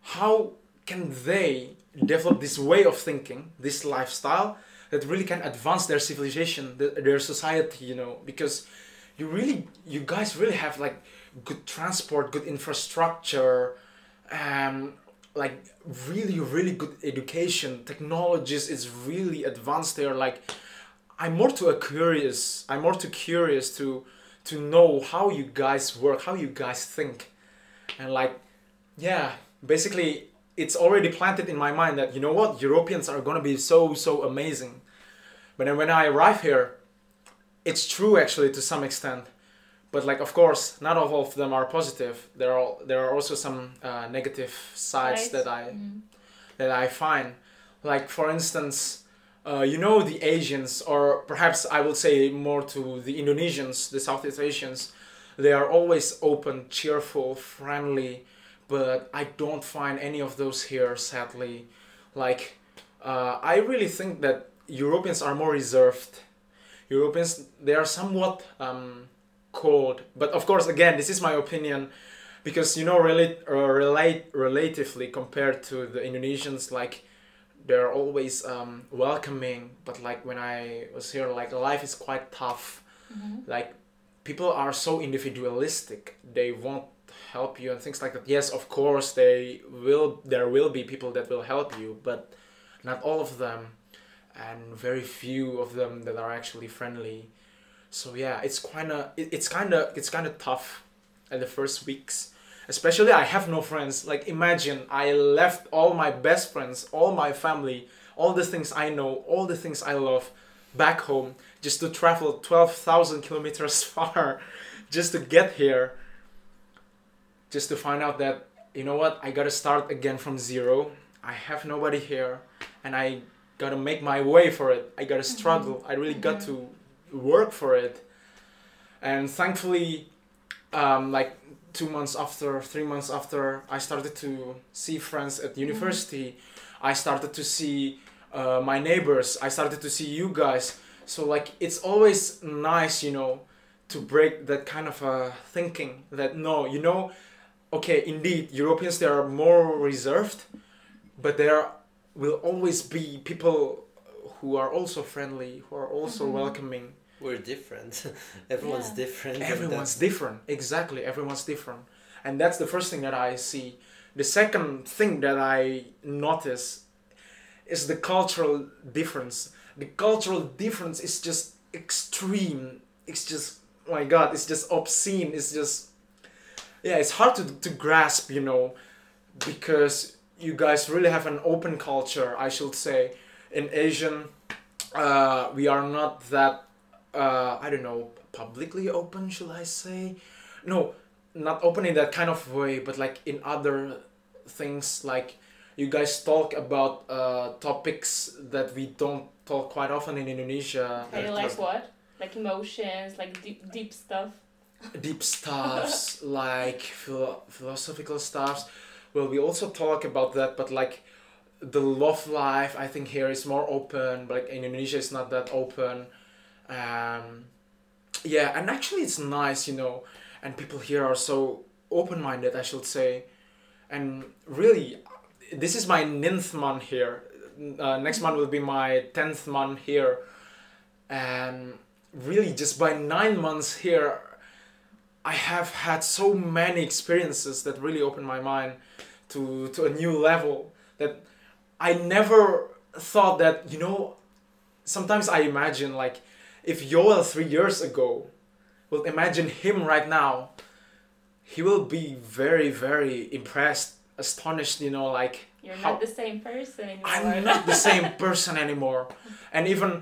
[0.01, 0.53] how
[0.85, 1.71] can they
[2.05, 4.57] develop this way of thinking, this lifestyle
[4.91, 7.85] that really can advance their civilization, their society?
[7.85, 8.67] You know, because
[9.17, 11.01] you really, you guys really have like
[11.43, 13.77] good transport, good infrastructure,
[14.31, 14.93] um,
[15.35, 15.65] like
[16.07, 17.83] really, really good education.
[17.83, 20.13] Technologies is really advanced there.
[20.13, 20.41] Like
[21.19, 22.65] I'm more to a curious.
[22.69, 24.05] I'm more to curious to
[24.45, 27.31] to know how you guys work, how you guys think,
[27.97, 28.39] and like,
[28.97, 29.31] yeah,
[29.65, 33.57] basically, it's already planted in my mind that you know what Europeans are gonna be
[33.57, 34.81] so so amazing,
[35.57, 36.75] but then when I arrive here,
[37.65, 39.25] it's true actually to some extent,
[39.95, 42.15] but like of course not all of them are positive.
[42.41, 44.53] There are there are also some uh, negative
[44.91, 45.31] sides Right.
[45.35, 45.61] that I
[46.59, 47.27] that I find.
[47.91, 48.77] Like for instance,
[49.51, 52.15] uh, you know the Asians, or perhaps I would say
[52.47, 54.79] more to the Indonesians, the Southeast Asians.
[55.37, 58.13] They are always open, cheerful, friendly,
[58.67, 61.55] but I don't find any of those here, sadly.
[62.15, 62.41] Like,
[63.11, 66.13] uh, I really think that Europeans are more reserved.
[66.89, 67.31] Europeans,
[67.65, 69.09] they are somewhat um,
[69.55, 71.89] cold, but of course, again, this is my opinion
[72.43, 77.03] because you know relate uh, relate relatively compared to the Indonesians like
[77.67, 79.71] they're always um, welcoming.
[79.83, 82.83] But like when I was here like life is quite tough.
[83.47, 83.73] Like
[84.23, 86.17] people are so individualistic.
[86.37, 86.85] They won't
[87.31, 88.27] help you and things like that.
[88.27, 92.33] Yes of course they will there will be people that will help you but
[92.83, 93.59] not all of them.
[94.47, 97.29] And very few of them that are actually friendly
[97.95, 100.83] so yeah it's kind of it, it's kind of it's kind of tough
[101.31, 102.33] at the first weeks.
[102.67, 104.05] Especially i have no friends.
[104.05, 108.89] Like imagine i left all my best friends all my family all the things i
[108.89, 110.29] know all the things i love
[110.73, 114.41] back home just to travel 12000 kilometers far
[114.91, 115.93] just to get here
[117.49, 120.91] just to find out that you know what i gotta start again from zero.
[121.23, 122.41] I have nobody here
[122.83, 123.21] and i
[123.57, 124.91] gotta make my way for it.
[124.97, 125.37] I gotta mm-hmm.
[125.37, 125.85] struggle.
[125.87, 126.57] I really got mm-hmm.
[126.57, 126.69] to
[127.15, 128.07] work for it.
[129.01, 130.09] And thankfully
[130.73, 131.37] um, like
[131.73, 136.37] two months after three months after i started to see friends at university
[136.81, 137.99] i started to see
[138.35, 139.37] uh, my neighbors.
[139.41, 140.77] I started to see you guys.
[141.05, 143.41] So like it's always nice you know
[143.87, 147.11] to break that kind of uh, thinking that no you know
[147.71, 150.43] okay indeed europeans they are more reserved
[151.21, 151.67] but there
[152.15, 153.83] will always be people
[154.39, 158.05] who are also friendly who are also welcoming We're different.
[158.49, 158.95] Everyone's Yeah.
[159.05, 159.41] different.
[159.41, 160.41] everyone's different.
[160.47, 161.03] Exactly.
[161.03, 161.81] Everyone's different.
[162.23, 163.77] And that's the first thing that i see.
[164.15, 166.81] The second thing that i notice
[167.65, 169.51] is the cultural difference.
[169.77, 172.81] The cultural difference is just extreme.
[173.07, 175.31] It's just oh my god it's just obscene.
[175.33, 175.89] It's just
[176.83, 178.73] yeah it's hard to, to grasp you know
[179.45, 183.11] because you guys really have an open culture i should say.
[183.51, 184.25] In asian
[184.93, 186.63] uh, we are not that
[187.15, 190.15] uh, i don't know publicly open shall i say
[190.65, 190.93] no,
[191.35, 194.01] not open in that kind of way, but like in other
[194.47, 195.37] things, like
[195.77, 201.05] you guys talk about uh, topics that we don't talk quite often in Indonesia.
[201.13, 201.91] Okay, that- like what?
[202.19, 204.31] Like emotions, like deep, deep stuff.
[205.01, 208.65] deep stuffs like philo- philosophical stuffs
[209.13, 211.01] well we also talk about that but like
[211.59, 215.29] the love life i think here is more open but like in indonesia it's not
[215.31, 216.05] that open
[216.69, 217.45] um
[218.23, 220.03] yeah and actually it's nice you know
[220.41, 223.23] and people here are so open-minded i should say.
[223.89, 224.97] And really
[225.53, 227.23] this is my ninth month here.
[227.79, 230.19] Uh, next month will be my 10th month here.
[231.09, 231.73] And
[232.13, 234.19] really just by nine months here
[235.23, 238.73] I have had so many experiences that really opened my mind
[239.29, 241.21] to to a new level that
[241.79, 244.15] I never thought that you know
[244.83, 246.21] sometimes I imagine like
[246.65, 248.27] if Joel three years ago
[248.89, 250.49] well imagine him right now
[251.43, 256.39] he will be very very impressed astonished you know like You're how- not the same
[256.41, 257.11] person anymore.
[257.13, 259.07] I'm not the same person anymore.
[259.53, 260.01] And even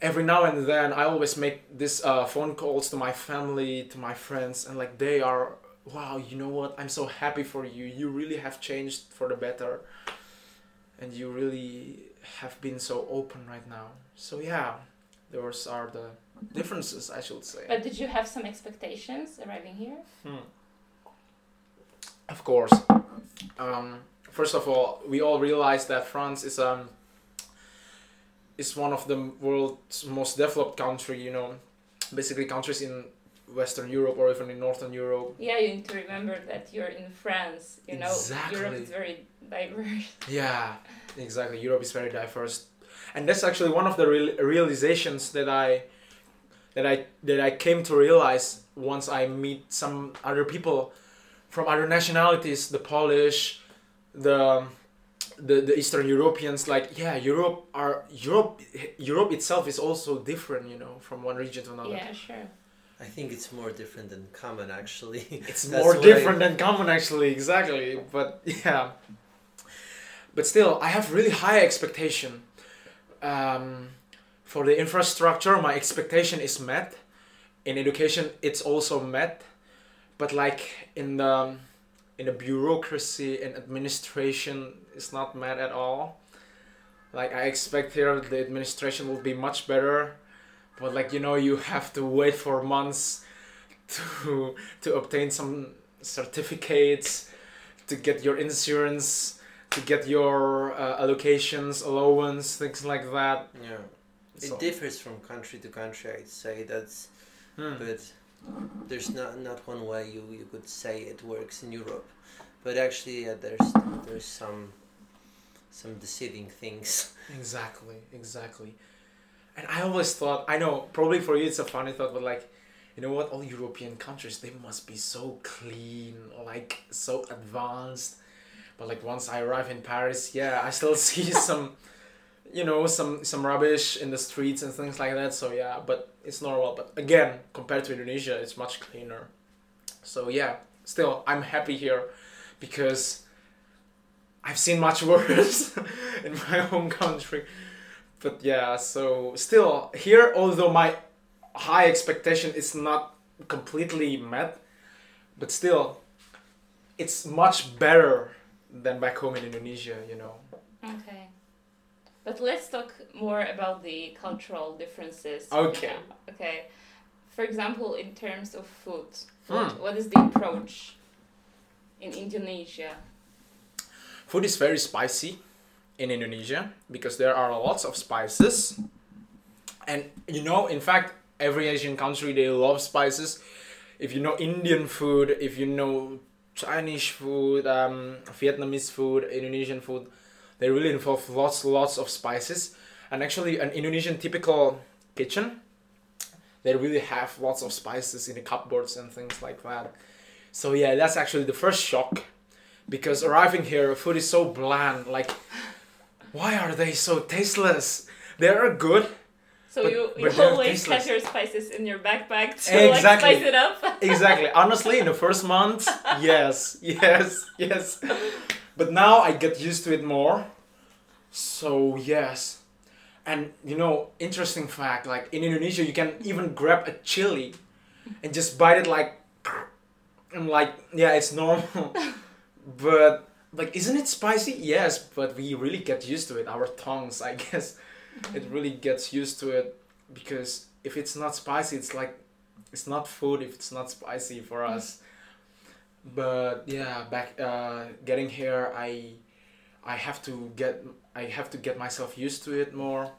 [0.00, 3.98] every now and then, I always make this uh, phone calls to my family, to
[3.98, 6.74] my friends, and like they are, wow, you know what?
[6.78, 7.84] I'm so happy for you.
[7.86, 9.80] You really have changed for the better,
[11.00, 11.98] and you really
[12.40, 13.88] have been so open right now.
[14.14, 14.74] So yeah,
[15.30, 16.10] those are the
[16.54, 17.64] differences, I should say.
[17.68, 19.98] But did you have some expectations arriving here?
[20.24, 20.44] Hmm.
[22.28, 22.72] Of course.
[23.58, 26.88] Um, first of all, we all realize that France is um
[28.56, 31.22] is one of the world's most developed country.
[31.22, 31.54] You know,
[32.14, 33.04] basically countries in
[33.54, 35.36] Western Europe or even in Northern Europe.
[35.38, 37.80] Yeah, you need to remember that you're in France.
[37.88, 38.14] You know,
[38.52, 40.16] Europe is very diverse.
[40.28, 40.74] Yeah,
[41.16, 41.60] exactly.
[41.60, 42.66] Europe is very diverse,
[43.18, 45.82] and that's actually one of the real realizations that I
[46.74, 50.92] that I that I came to realize once I meet some other people
[51.50, 53.60] from other nationalities, the Polish,
[54.14, 54.38] the
[55.48, 56.68] the, the Eastern Europeans.
[56.68, 58.60] Like yeah, Europe are Europe
[58.98, 61.90] Europe itself is also different, you know, from one region to another.
[61.90, 62.46] Yeah, sure.
[63.00, 65.24] I think it's more different than common actually.
[65.50, 67.98] It's more why- different than common actually, exactly.
[68.12, 68.28] But
[68.64, 68.92] yeah.
[70.36, 72.32] But still, I have really high expectation.
[73.22, 73.88] Um,
[74.44, 76.96] for the infrastructure, my expectation is met.
[77.64, 79.42] In education, it's also met.
[80.16, 81.56] But like in the
[82.18, 86.20] in the bureaucracy and administration, it's not met at all.
[87.12, 90.16] Like I expect here, the administration will be much better.
[90.80, 93.24] But like you know, you have to wait for months
[93.88, 97.30] to to obtain some certificates,
[97.86, 99.37] to get your insurance,
[99.78, 103.48] to get your uh, allocations, allowance, things like that.
[103.62, 103.78] Yeah.
[104.40, 106.10] It differs from country to country.
[106.18, 107.08] I'd say that's,
[107.56, 107.74] Hmm.
[107.78, 108.00] but
[108.88, 112.06] there's not not one way you, you could say it works in Europe,
[112.64, 113.68] but actually yeah, there's
[114.06, 114.72] there's some
[115.70, 117.12] some deceiving things.
[117.38, 118.70] Exactly, exactly.
[119.56, 122.42] And I always thought, I know, probably for you it's a funny thought, but like,
[122.96, 123.28] you know what?
[123.32, 128.16] All European countries, they must be so clean, like so advanced.
[128.78, 131.72] But like once I arrive in Paris, yeah, I still see some,
[132.54, 135.34] you know, some some rubbish in the streets and things like that.
[135.34, 136.74] So yeah, but it's normal.
[136.74, 139.28] But again, compared to Indonesia, it's much cleaner.
[140.02, 142.04] So yeah, still I'm happy here,
[142.60, 143.24] because
[144.44, 145.76] I've seen much worse
[146.24, 147.44] in my home country.
[148.20, 150.96] But yeah, so still here, although my
[151.54, 153.14] high expectation is not
[153.46, 154.58] completely met,
[155.38, 156.00] but still,
[156.96, 158.32] it's much better
[158.72, 160.34] than back home in Indonesia, you know.
[160.84, 161.28] Okay.
[162.24, 165.48] But let's talk more about the cultural differences.
[165.50, 165.96] Okay.
[166.28, 166.66] Okay.
[167.30, 169.06] For example, in terms of food,
[169.46, 169.82] what, hmm.
[169.82, 170.96] what is the approach
[172.00, 172.96] in Indonesia?
[174.26, 175.38] Food is very spicy
[175.98, 178.78] in Indonesia because there are lots of spices.
[179.86, 183.40] And you know, in fact, every Asian country they love spices.
[183.98, 186.20] If you know Indian food, if you know
[186.58, 190.06] Chinese food, um, Vietnamese food, Indonesian food,
[190.58, 192.74] they really involve lots, lots of spices.
[193.10, 194.80] And actually, an Indonesian typical
[195.14, 195.60] kitchen,
[196.64, 199.94] they really have lots of spices in the cupboards and things like that.
[200.52, 202.24] So yeah, that's actually the first shock
[202.88, 205.30] because arriving here food is so bland like
[206.32, 208.06] why are they so tasteless
[208.38, 209.06] they are good
[209.78, 212.90] So But- you, you always have your spices in your backpack to Exactly.
[212.90, 213.76] like spice it up.
[214.02, 215.86] exactly honestly in the first month
[216.30, 218.00] yes yes yes
[218.76, 220.46] but now i get used to it more
[221.30, 222.58] so yes
[223.30, 227.54] and you know interesting fact like in indonesia you can even grab a chili
[228.22, 229.10] and just bite it like
[230.34, 231.94] I'm like, yeah, it's normal.
[232.76, 234.52] but like, isn't it spicy?
[234.58, 236.46] Yes, but we really get used to it.
[236.46, 237.78] Our tongues, I guess,
[238.34, 239.80] it really gets used to it
[240.12, 242.18] because if it's not spicy, it's like
[242.72, 245.00] it's not food if it's not spicy for us.
[246.14, 249.14] But yeah, back uh, getting here, I
[249.84, 253.10] I have to get I have to get myself used to it more,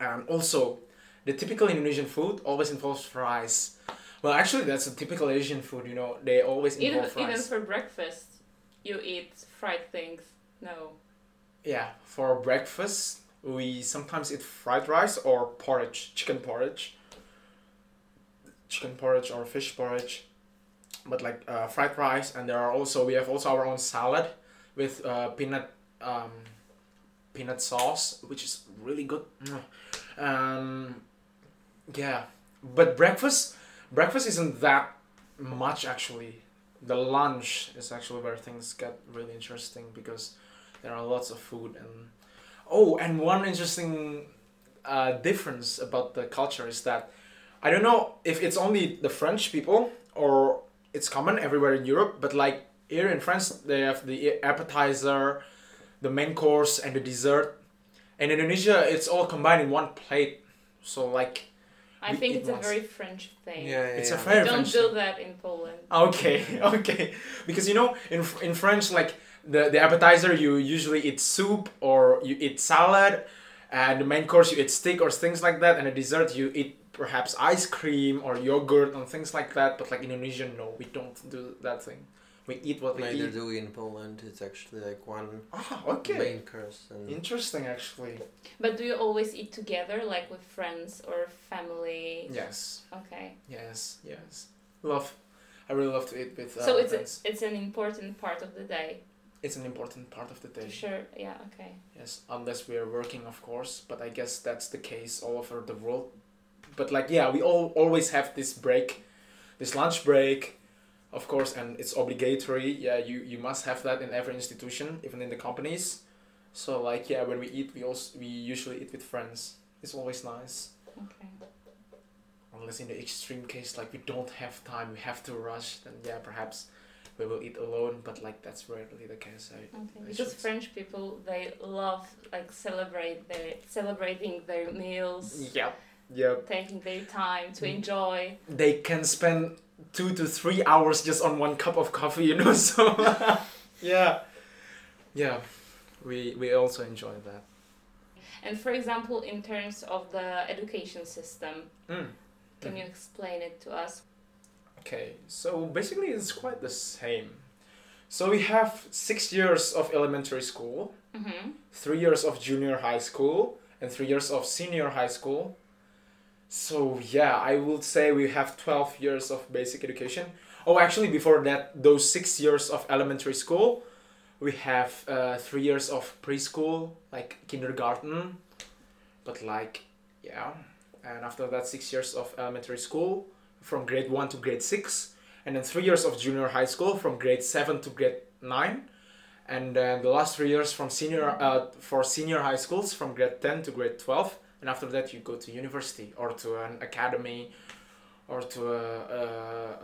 [0.00, 0.78] and also
[1.24, 3.78] the typical Indonesian food always involves fries.
[4.22, 5.86] Well, actually, that's a typical Asian food.
[5.86, 7.28] You know, they always Even fries.
[7.28, 8.26] even for breakfast,
[8.84, 10.22] you eat fried things.
[10.60, 10.92] No.
[11.64, 16.96] Yeah, for breakfast we sometimes eat fried rice or porridge, chicken porridge,
[18.68, 20.24] chicken porridge or fish porridge,
[21.04, 22.34] but like uh, fried rice.
[22.34, 24.26] And there are also we have also our own salad
[24.76, 25.70] with uh, peanut
[26.00, 26.30] um,
[27.34, 29.24] peanut sauce, which is really good.
[29.44, 29.60] Mm.
[30.18, 30.94] Um,
[31.94, 32.24] yeah,
[32.62, 33.56] but breakfast
[33.90, 34.96] breakfast isn't that
[35.38, 36.42] much actually.
[36.84, 40.34] The lunch is actually where things get really interesting because
[40.82, 42.08] there are lots of food and
[42.72, 44.26] oh and one interesting
[44.84, 47.10] uh, difference about the culture is that
[47.62, 50.62] i don't know if it's only the french people or
[50.92, 55.42] it's common everywhere in europe but like here in france they have the appetizer
[56.00, 57.60] the main course and the dessert
[58.18, 60.40] in indonesia it's all combined in one plate
[60.82, 61.44] so like
[62.04, 62.66] I think eat it's a once.
[62.66, 63.64] very French thing.
[63.64, 63.98] Yeah, yeah.
[63.98, 64.16] it's yeah.
[64.16, 65.78] a very Don't French do that in Poland.
[65.90, 66.44] Okay,
[66.74, 67.14] okay.
[67.46, 69.14] Because you know, in in French, like
[69.44, 73.24] the the appetizer, you usually eat soup or you eat salad,
[73.70, 76.50] and the main course you eat steak or things like that, and the dessert you
[76.54, 79.78] eat perhaps ice cream or yogurt and things like that.
[79.78, 82.06] But like Indonesian, no, we don't do that thing.
[82.46, 83.32] We eat what we Neither eat.
[83.34, 84.20] do we in Poland.
[84.26, 86.18] It's actually like one Ah, okay.
[86.18, 86.86] main course.
[86.90, 88.18] And Interesting, actually.
[88.58, 92.28] But do you always eat together, like with friends or family?
[92.32, 93.34] Yes, Okay.
[93.48, 94.48] yes, yes.
[94.82, 95.14] Love.
[95.68, 96.58] I really love to eat with.
[96.58, 99.00] Uh, so it's a, it's an important part of the day.
[99.42, 100.68] It's an important part of the day.
[100.68, 101.00] Sure.
[101.16, 101.34] Yeah.
[101.52, 101.72] Okay.
[101.96, 103.82] Yes, unless we are working, of course.
[103.86, 106.12] But I guess that's the case all over the world.
[106.76, 109.04] But like, yeah, we all always have this break,
[109.58, 110.58] this lunch break,
[111.12, 112.70] of course, and it's obligatory.
[112.70, 116.02] Yeah, you you must have that in every institution, even in the companies.
[116.52, 119.56] So like, yeah, when we eat, we also we usually eat with friends.
[119.82, 120.70] It's always nice.
[120.96, 121.28] Okay.
[122.54, 125.94] Unless in the extreme case, like we don't have time, we have to rush, then
[126.04, 126.66] yeah, perhaps
[127.18, 128.00] we will eat alone.
[128.04, 129.50] But like that's rarely the case.
[129.54, 130.00] I, Okay.
[130.00, 130.36] I Because should say.
[130.48, 135.72] French people they love like celebrate their celebrating their meals, Yep.
[136.14, 136.46] Yep.
[136.48, 137.74] taking their time to Mm.
[137.76, 138.38] enjoy.
[138.48, 139.56] they can spend
[139.92, 142.52] two to three hours just on one cup of coffee, you know.
[142.68, 142.82] So
[143.82, 144.20] yeah,
[145.14, 145.40] yeah,
[146.04, 147.42] we we also enjoy that.
[148.44, 151.54] And for example, in terms of the education system,
[151.88, 152.06] Mm.
[152.60, 152.78] can Mm.
[152.78, 154.02] you explain it to us?
[154.82, 157.30] Okay, so basically it's quite the same.
[158.08, 161.50] So we have six years of elementary school, Mm-hmm.
[161.72, 165.58] three years of junior high school, and three years of senior high school.
[166.48, 170.26] So yeah, I would say we have twelve years of basic education.
[170.66, 173.82] Oh, actually, before that, those six years of elementary school,
[174.40, 178.36] we have uh, three years of preschool, like kindergarten,
[179.24, 179.82] but like
[180.24, 180.52] yeah,
[181.04, 183.26] and after that, six years of elementary school
[183.62, 185.14] from grade one to grade six,
[185.46, 188.90] and then three years of junior high school from grade seven to grade nine,
[189.48, 193.40] and then the last three years from senior uh, for senior high schools from grade
[193.40, 197.50] ten to grade twelve, and after that you go to university or to an academy,
[198.28, 198.82] or to a,
[199.20, 199.24] a,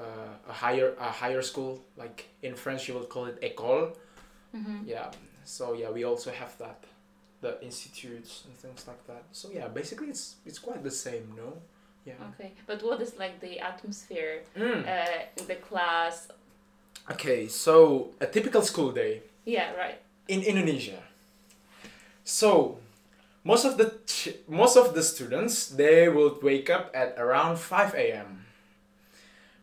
[0.07, 3.97] a, a higher a higher school like in French you would call it école.
[4.55, 4.79] Mm-hmm.
[4.87, 5.11] Yeah.
[5.45, 6.85] So yeah, we also have that,
[7.41, 9.24] the institutes and things like that.
[9.33, 11.49] So yeah, basically it's it's quite the same, no?
[12.05, 12.14] Yeah.
[12.34, 14.86] Okay, but what is like the atmosphere Mm.
[14.86, 16.28] uh, in the class?
[17.11, 19.99] Okay, so a typical school day Yeah, right.
[20.28, 21.03] in Indonesia.
[22.24, 22.78] So
[23.44, 27.94] most of the ch- most of the students they will wake up at around five
[27.94, 28.44] a.m.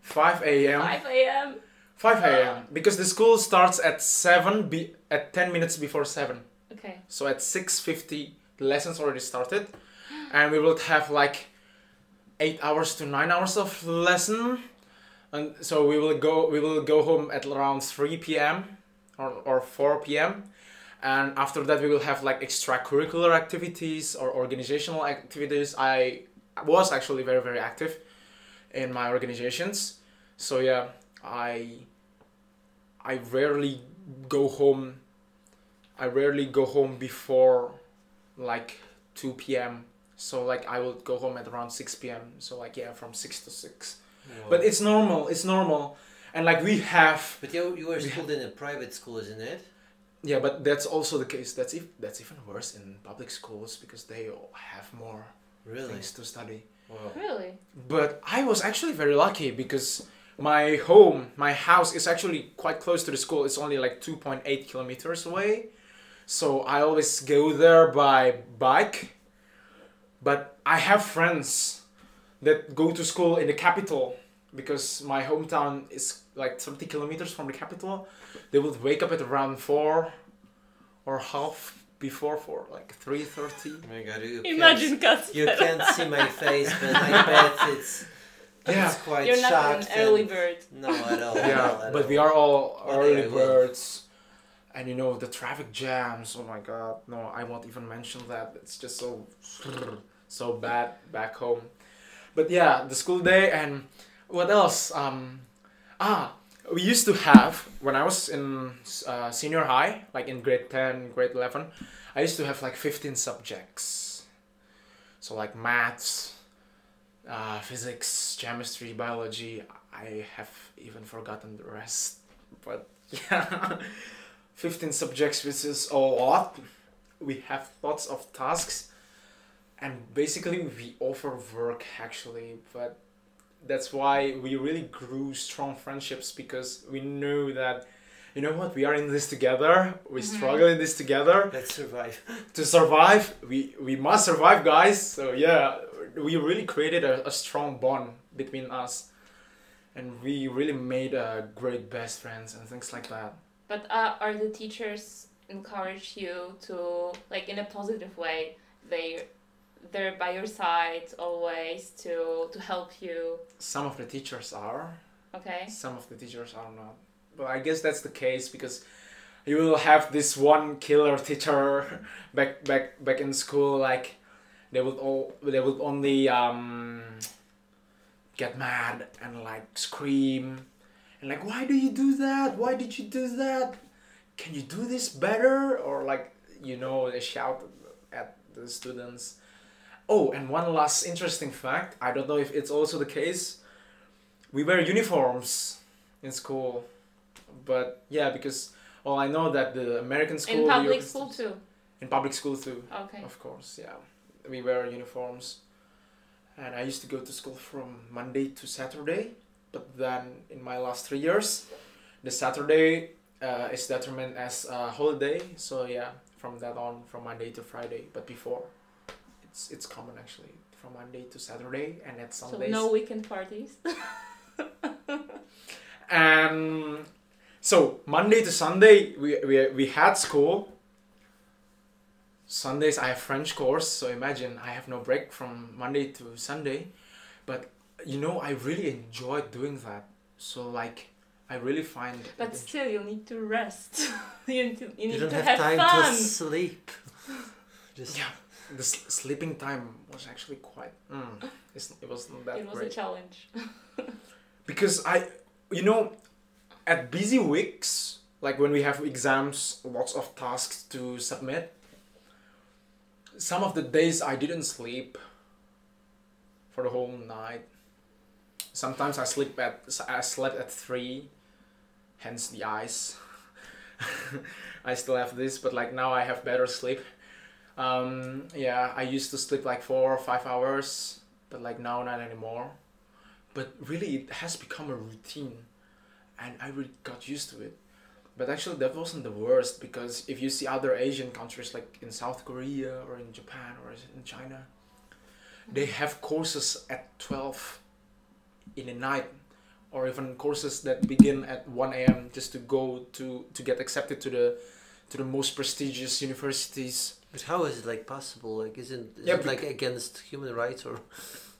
[0.02, 0.82] Five a.m.
[0.82, 1.56] 5 a.m.
[1.98, 2.68] 5 a.m.
[2.74, 6.42] because the school starts at 7 be- at 10 minutes before 7
[6.74, 7.00] Okay.
[7.08, 9.66] so at 6.50 the lessons already started
[10.32, 11.48] and we will have like
[12.40, 14.60] 8 hours to 9 hours of lesson.
[15.32, 18.78] And so we will go we will go home at around 3 p.m
[19.18, 20.44] or, or 4 p.m
[21.04, 25.76] and after that we will have like extracurricular activities or organizational activities.
[25.78, 26.24] I
[26.66, 28.00] was actually very very active
[28.74, 30.00] in my organizations.
[30.38, 30.88] So yeah
[31.24, 31.80] i
[33.04, 33.82] i rarely
[34.30, 34.96] go home.
[35.98, 37.72] I rarely go home before
[38.38, 38.80] like
[39.16, 39.86] 2 p.m
[40.16, 43.42] so like i will go home at around 6 p.m so like yeah from 6
[43.46, 43.98] to 6
[44.50, 45.98] but it's normal it's normal
[46.34, 49.40] and like we have But you you were We schooled in a private school, isn't
[49.42, 49.62] it?
[50.24, 51.54] yeah, but that's also the case.
[51.54, 54.24] That's if that's even worse in public schools because they
[54.74, 55.22] have more
[55.66, 55.88] Really?
[55.94, 56.60] things to study.
[56.90, 57.12] Wow.
[57.16, 57.52] Really?
[57.88, 60.08] But I was actually very lucky because
[60.38, 63.46] my home, my house is actually quite close to the school.
[63.46, 65.70] It's only like 2.8 kilometers away.
[66.26, 68.20] So I always go there by
[68.60, 69.15] bike.
[70.26, 71.82] But I have friends
[72.42, 74.04] that go to school in the capital
[74.60, 76.06] because my hometown is
[76.36, 78.08] like 30 kilometers from the capital.
[78.52, 80.12] They would wake up at around 4
[81.06, 81.58] or half
[82.00, 83.84] before 4, like 3.30.
[83.84, 88.06] Oh my god, you Imagine Can't, you can't see my face, but I bet it's
[88.68, 88.88] Yeah.
[88.88, 89.88] it's quite You're not shocked.
[89.96, 90.58] an early bird.
[90.72, 91.36] No, at all.
[91.54, 93.82] yeah, but we are all early day birds,
[94.74, 96.36] and you know the traffic jams.
[96.40, 98.48] Oh my god, no, I won't even mention that.
[98.62, 99.28] It's just so
[100.28, 101.62] so bad back home.
[102.36, 103.86] But yeah, the school day and
[104.28, 104.94] what else?
[104.94, 105.42] Um,
[106.00, 106.34] ah,
[106.74, 108.72] we used to have when I was in
[109.08, 111.68] uh, senior high, like in grade ten, grade eleven.
[112.16, 114.24] I used to have like fifteen subjects.
[115.20, 116.36] So like maths,
[117.28, 119.64] uh, physics, chemistry, biology.
[119.94, 122.18] I have even forgotten the rest,
[122.64, 123.78] but yeah,
[124.56, 126.60] fifteen subjects, which is a lot.
[127.20, 128.92] We have lots of tasks,
[129.80, 132.98] and basically we offer work actually, but
[133.68, 137.88] that's why we really grew strong friendships because we knew that.
[138.36, 138.76] You know what?
[138.76, 139.98] We are in this together.
[140.10, 140.36] We Mhm.
[140.36, 142.22] struggle in this together Let's survive.
[142.54, 145.78] to survive we we must survive guys so yeah
[146.18, 149.12] we really created a, a strong bond between us
[149.96, 153.34] and we really made a great best friends and things like that
[153.68, 156.76] But uh, are the teachers encourage you to
[157.32, 158.58] like in a positive way?
[158.90, 159.26] They
[159.92, 163.40] they're by your side always to to help you.
[163.60, 164.98] some of the teachers are.
[165.34, 165.66] Okay.
[165.68, 166.96] some of the teachers are not.
[167.38, 168.86] But i guess that's the case because
[169.46, 174.16] you will have this one killer teacher back back back in school like
[174.72, 177.04] they would all they would only um
[178.38, 180.66] get mad and like scream
[181.22, 182.58] and like why do you do that?
[182.58, 183.76] Why did you do that?
[184.38, 185.78] Can you do this better?
[185.78, 187.68] Or like you know they shout
[188.12, 189.36] at the students
[190.10, 193.58] oh and one last interesting fact i don't know if it's also the case.
[194.52, 195.80] We wear uniforms
[196.24, 196.86] in school
[197.66, 198.72] but yeah because
[199.04, 201.54] well i know that the american school in public school too.
[202.02, 203.22] in public school too Okay.
[203.24, 203.94] of course yeah.
[204.48, 205.62] We wear uniforms.
[206.58, 209.32] And i used to go to school from monday to saturday
[209.72, 211.66] but then in my last three years
[212.24, 213.10] the saturday
[213.42, 215.40] uh, is determined as a holiday.
[215.58, 218.62] So yeah from that on from monday to friday but before
[219.56, 223.72] it's it's common actually from monday to saturday and at So sundays no weekend parties.
[226.10, 226.50] and
[227.00, 227.00] um,
[227.62, 230.70] so Monday to Sunday we, we, we had school.
[232.48, 236.90] Sundays I have French course, so imagine I have no break from Monday to Sunday.
[237.48, 237.72] But
[238.06, 240.04] you know I really enjoy doing that.
[240.38, 241.08] So like
[241.50, 244.12] I really find But it- still, you need to rest.
[244.48, 246.14] you need to, you You need don't to have, have, time fun.
[246.16, 246.92] to sleep.
[247.96, 248.30] Just Yeah.
[248.72, 251.26] The s- sleeping time was actually quite mm,
[251.76, 252.92] it's, it wasn't that It was great.
[252.92, 253.50] a challenge.
[254.66, 255.28] because I,
[255.72, 256.14] you know,
[256.88, 261.74] at busy weeks, like when we have exams, lots of tasks to submit.
[263.38, 265.18] Some of the days I didn't sleep
[266.72, 267.66] for the whole night.
[268.74, 271.30] Sometimes I sleep at I slept at three,
[272.18, 273.18] hence the eyes.
[274.86, 277.02] I still have this, but like now I have better sleep.
[277.78, 281.20] Um, yeah, I used to sleep like four or five hours,
[281.50, 282.72] but like now not anymore.
[283.54, 285.58] But really it has become a routine
[286.40, 287.78] and i really got used to it.
[288.38, 292.12] But actually that wasn't the worst because if you see other asian countries like in
[292.12, 294.68] south korea or in japan or in china
[295.72, 297.80] they have courses at 12
[298.76, 299.32] in the night
[299.92, 304.20] or even courses that begin at 1 a.m just to go to to get accepted
[304.20, 304.58] to the
[305.10, 308.54] to the most prestigious universities But how is it like possible?
[308.64, 310.96] Like, isn't is Yeah, it like against human rights or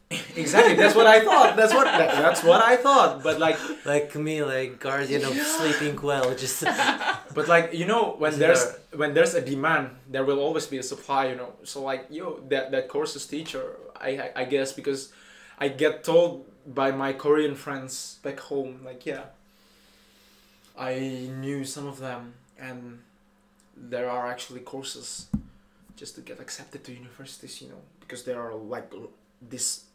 [0.44, 3.58] exactly that's what i thought that's what that, that's what i thought but like
[3.94, 6.26] like me, like guardian of sleeping well?
[6.44, 6.64] Just
[7.38, 8.64] But like you know, when Isn't there's
[9.02, 11.24] when there's a demand, there will always be a supply.
[11.32, 13.64] You know, so like yo, that that courses teacher,
[14.08, 15.02] I I- I guess because
[15.64, 16.32] I get told
[16.80, 17.94] by my Korean friends
[18.26, 19.26] back home, like yeah,
[20.78, 23.00] I knew some of them, and
[23.76, 25.28] there are actually courses
[25.96, 27.62] just to get accepted to universities.
[27.62, 28.92] You know, because there are like
[29.42, 29.86] this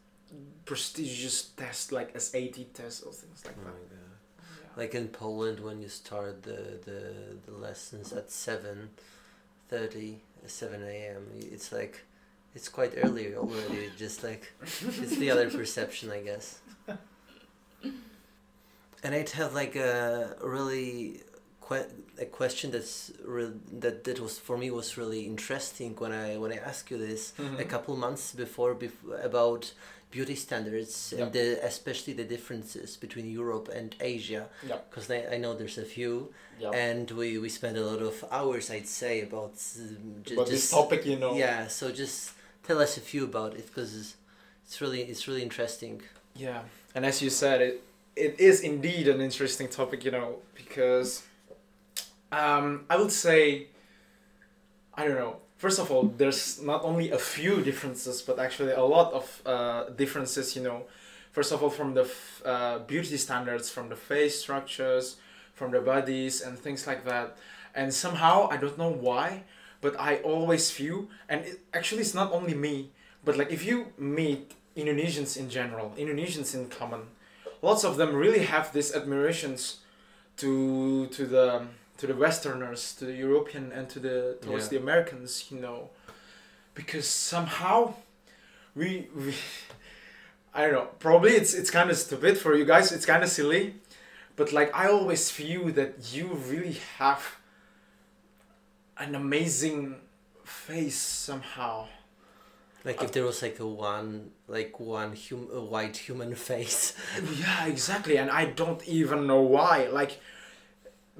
[0.64, 3.74] prestigious test like SAT test or things like Oh that.
[3.90, 4.68] Yeah.
[4.76, 7.02] like in Poland when you start the the,
[7.46, 8.90] the lessons at seven
[9.68, 11.26] thirty, seven a.m.
[11.36, 12.04] It's like
[12.54, 13.90] it's quite early already.
[13.96, 16.60] Just like it's the other perception, I guess.
[19.02, 21.22] And I'd have like a really
[21.66, 21.88] que-
[22.20, 26.52] a question that's re- that that was for me was really interesting when I when
[26.52, 27.68] I asked you this a Mhm.
[27.68, 29.72] couple months before bef- about
[30.10, 31.20] beauty standards Yep.
[31.22, 34.80] and the, especially the differences between Europe and Asia Yep.
[34.90, 36.14] because I, I know there's a few
[36.60, 36.74] Yep.
[36.74, 40.70] and we, we spend a lot of hours I'd say about um, ju- but this
[40.70, 41.32] topic, you know.
[41.44, 42.32] yeah so just
[42.66, 44.12] tell us a few about it because it's,
[44.66, 45.96] it's really it's really interesting
[46.46, 46.62] Yeah,
[46.94, 47.74] and as you said, it
[48.26, 50.28] it is indeed an interesting topic, you know,
[50.60, 51.22] because
[52.32, 53.68] um, I would say,
[54.94, 55.36] I don't know.
[55.56, 59.84] First of all, there's not only a few differences, but actually a lot of uh,
[59.90, 60.84] differences, you know.
[61.32, 65.16] First of all, from the f- uh, beauty standards, from the face structures,
[65.54, 67.36] from the bodies, and things like that.
[67.74, 69.44] And somehow, I don't know why,
[69.80, 72.90] but I always feel, and it, actually, it's not only me,
[73.24, 77.02] but like if you meet Indonesians in general, Indonesians in common,
[77.62, 79.80] lots of them really have this admirations
[80.38, 81.66] to to the
[82.00, 84.70] to the Westerners, to the European, and to the towards Yeah.
[84.74, 85.90] the Americans, you know,
[86.74, 87.94] because somehow
[88.74, 89.34] we we
[90.54, 90.88] I don't know.
[90.98, 92.90] Probably it's it's kind of stupid for you guys.
[92.92, 93.64] It's kind of silly,
[94.36, 97.22] but like I always feel that you really have
[98.98, 99.96] an amazing
[100.44, 101.86] face somehow.
[102.84, 106.94] like if there was like a one like one hum- a white human face
[107.42, 108.16] Yeah, exactly.
[108.18, 109.86] And I don't even know why.
[110.00, 110.12] Like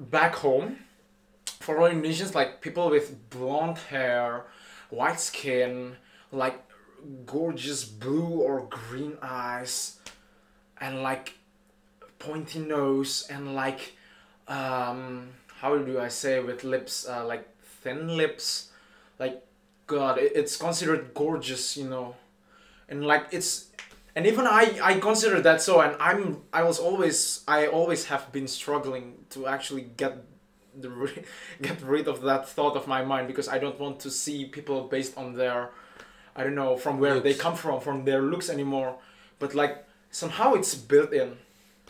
[0.09, 0.77] back home,
[1.59, 4.45] for all Indonesians, like people with blonde hair,
[4.89, 5.95] white skin,
[6.31, 6.59] like
[7.25, 9.99] gorgeous blue or green eyes,
[10.79, 11.35] and like
[12.19, 13.95] pointy nose, and like
[14.47, 15.29] um,
[15.59, 17.47] how do I say with lips, uh, like
[17.81, 18.71] thin lips,
[19.19, 19.43] like
[19.87, 22.15] God, it, it's considered gorgeous, you know,
[22.89, 23.67] and like it's
[24.15, 28.31] and even I I consider that so and I'm I was always I always have
[28.31, 30.23] been struggling to actually get
[30.79, 30.89] the
[31.61, 34.87] get rid of that thought of my mind because I don't want to see people
[34.87, 35.69] based on their
[36.35, 38.95] I don't know from where they come from from their looks anymore
[39.39, 41.37] but like somehow it's built in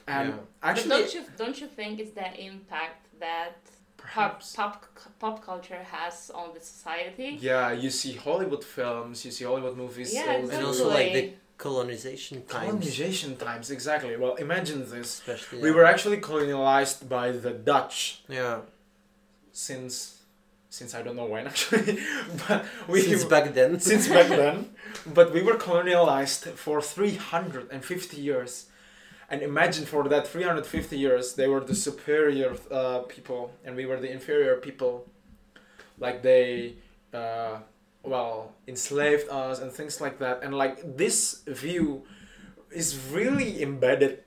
[0.08, 0.36] and Yeah.
[0.62, 3.56] But actually don't you don't you think it's the impact that
[3.98, 4.86] pop perhaps pop
[5.20, 7.38] pop culture has on the society?
[7.40, 11.20] yeah you see Hollywood films you see Hollywood movies Yeah, all and also like the
[11.20, 11.38] Exactly.
[11.62, 12.66] Colonization times.
[12.66, 14.16] Colonization times exactly.
[14.18, 15.10] Well imagine this.
[15.20, 18.62] Especially we were actually colonized by the Dutch yeah.
[19.52, 20.22] since
[20.78, 22.00] since I don't know when actually,
[22.42, 23.80] but we since back then.
[23.80, 24.58] since back then,
[25.18, 28.52] but we were colonialized for three hundred and fifty years,
[29.30, 33.42] and imagine for that three hundred fifty years they were the superior uh, people.
[33.64, 34.94] And we were the inferior people,
[36.00, 36.76] like they,
[37.14, 37.58] uh,
[38.04, 42.04] well enslaved us and things like that, and like this view,
[42.72, 44.24] is really embedded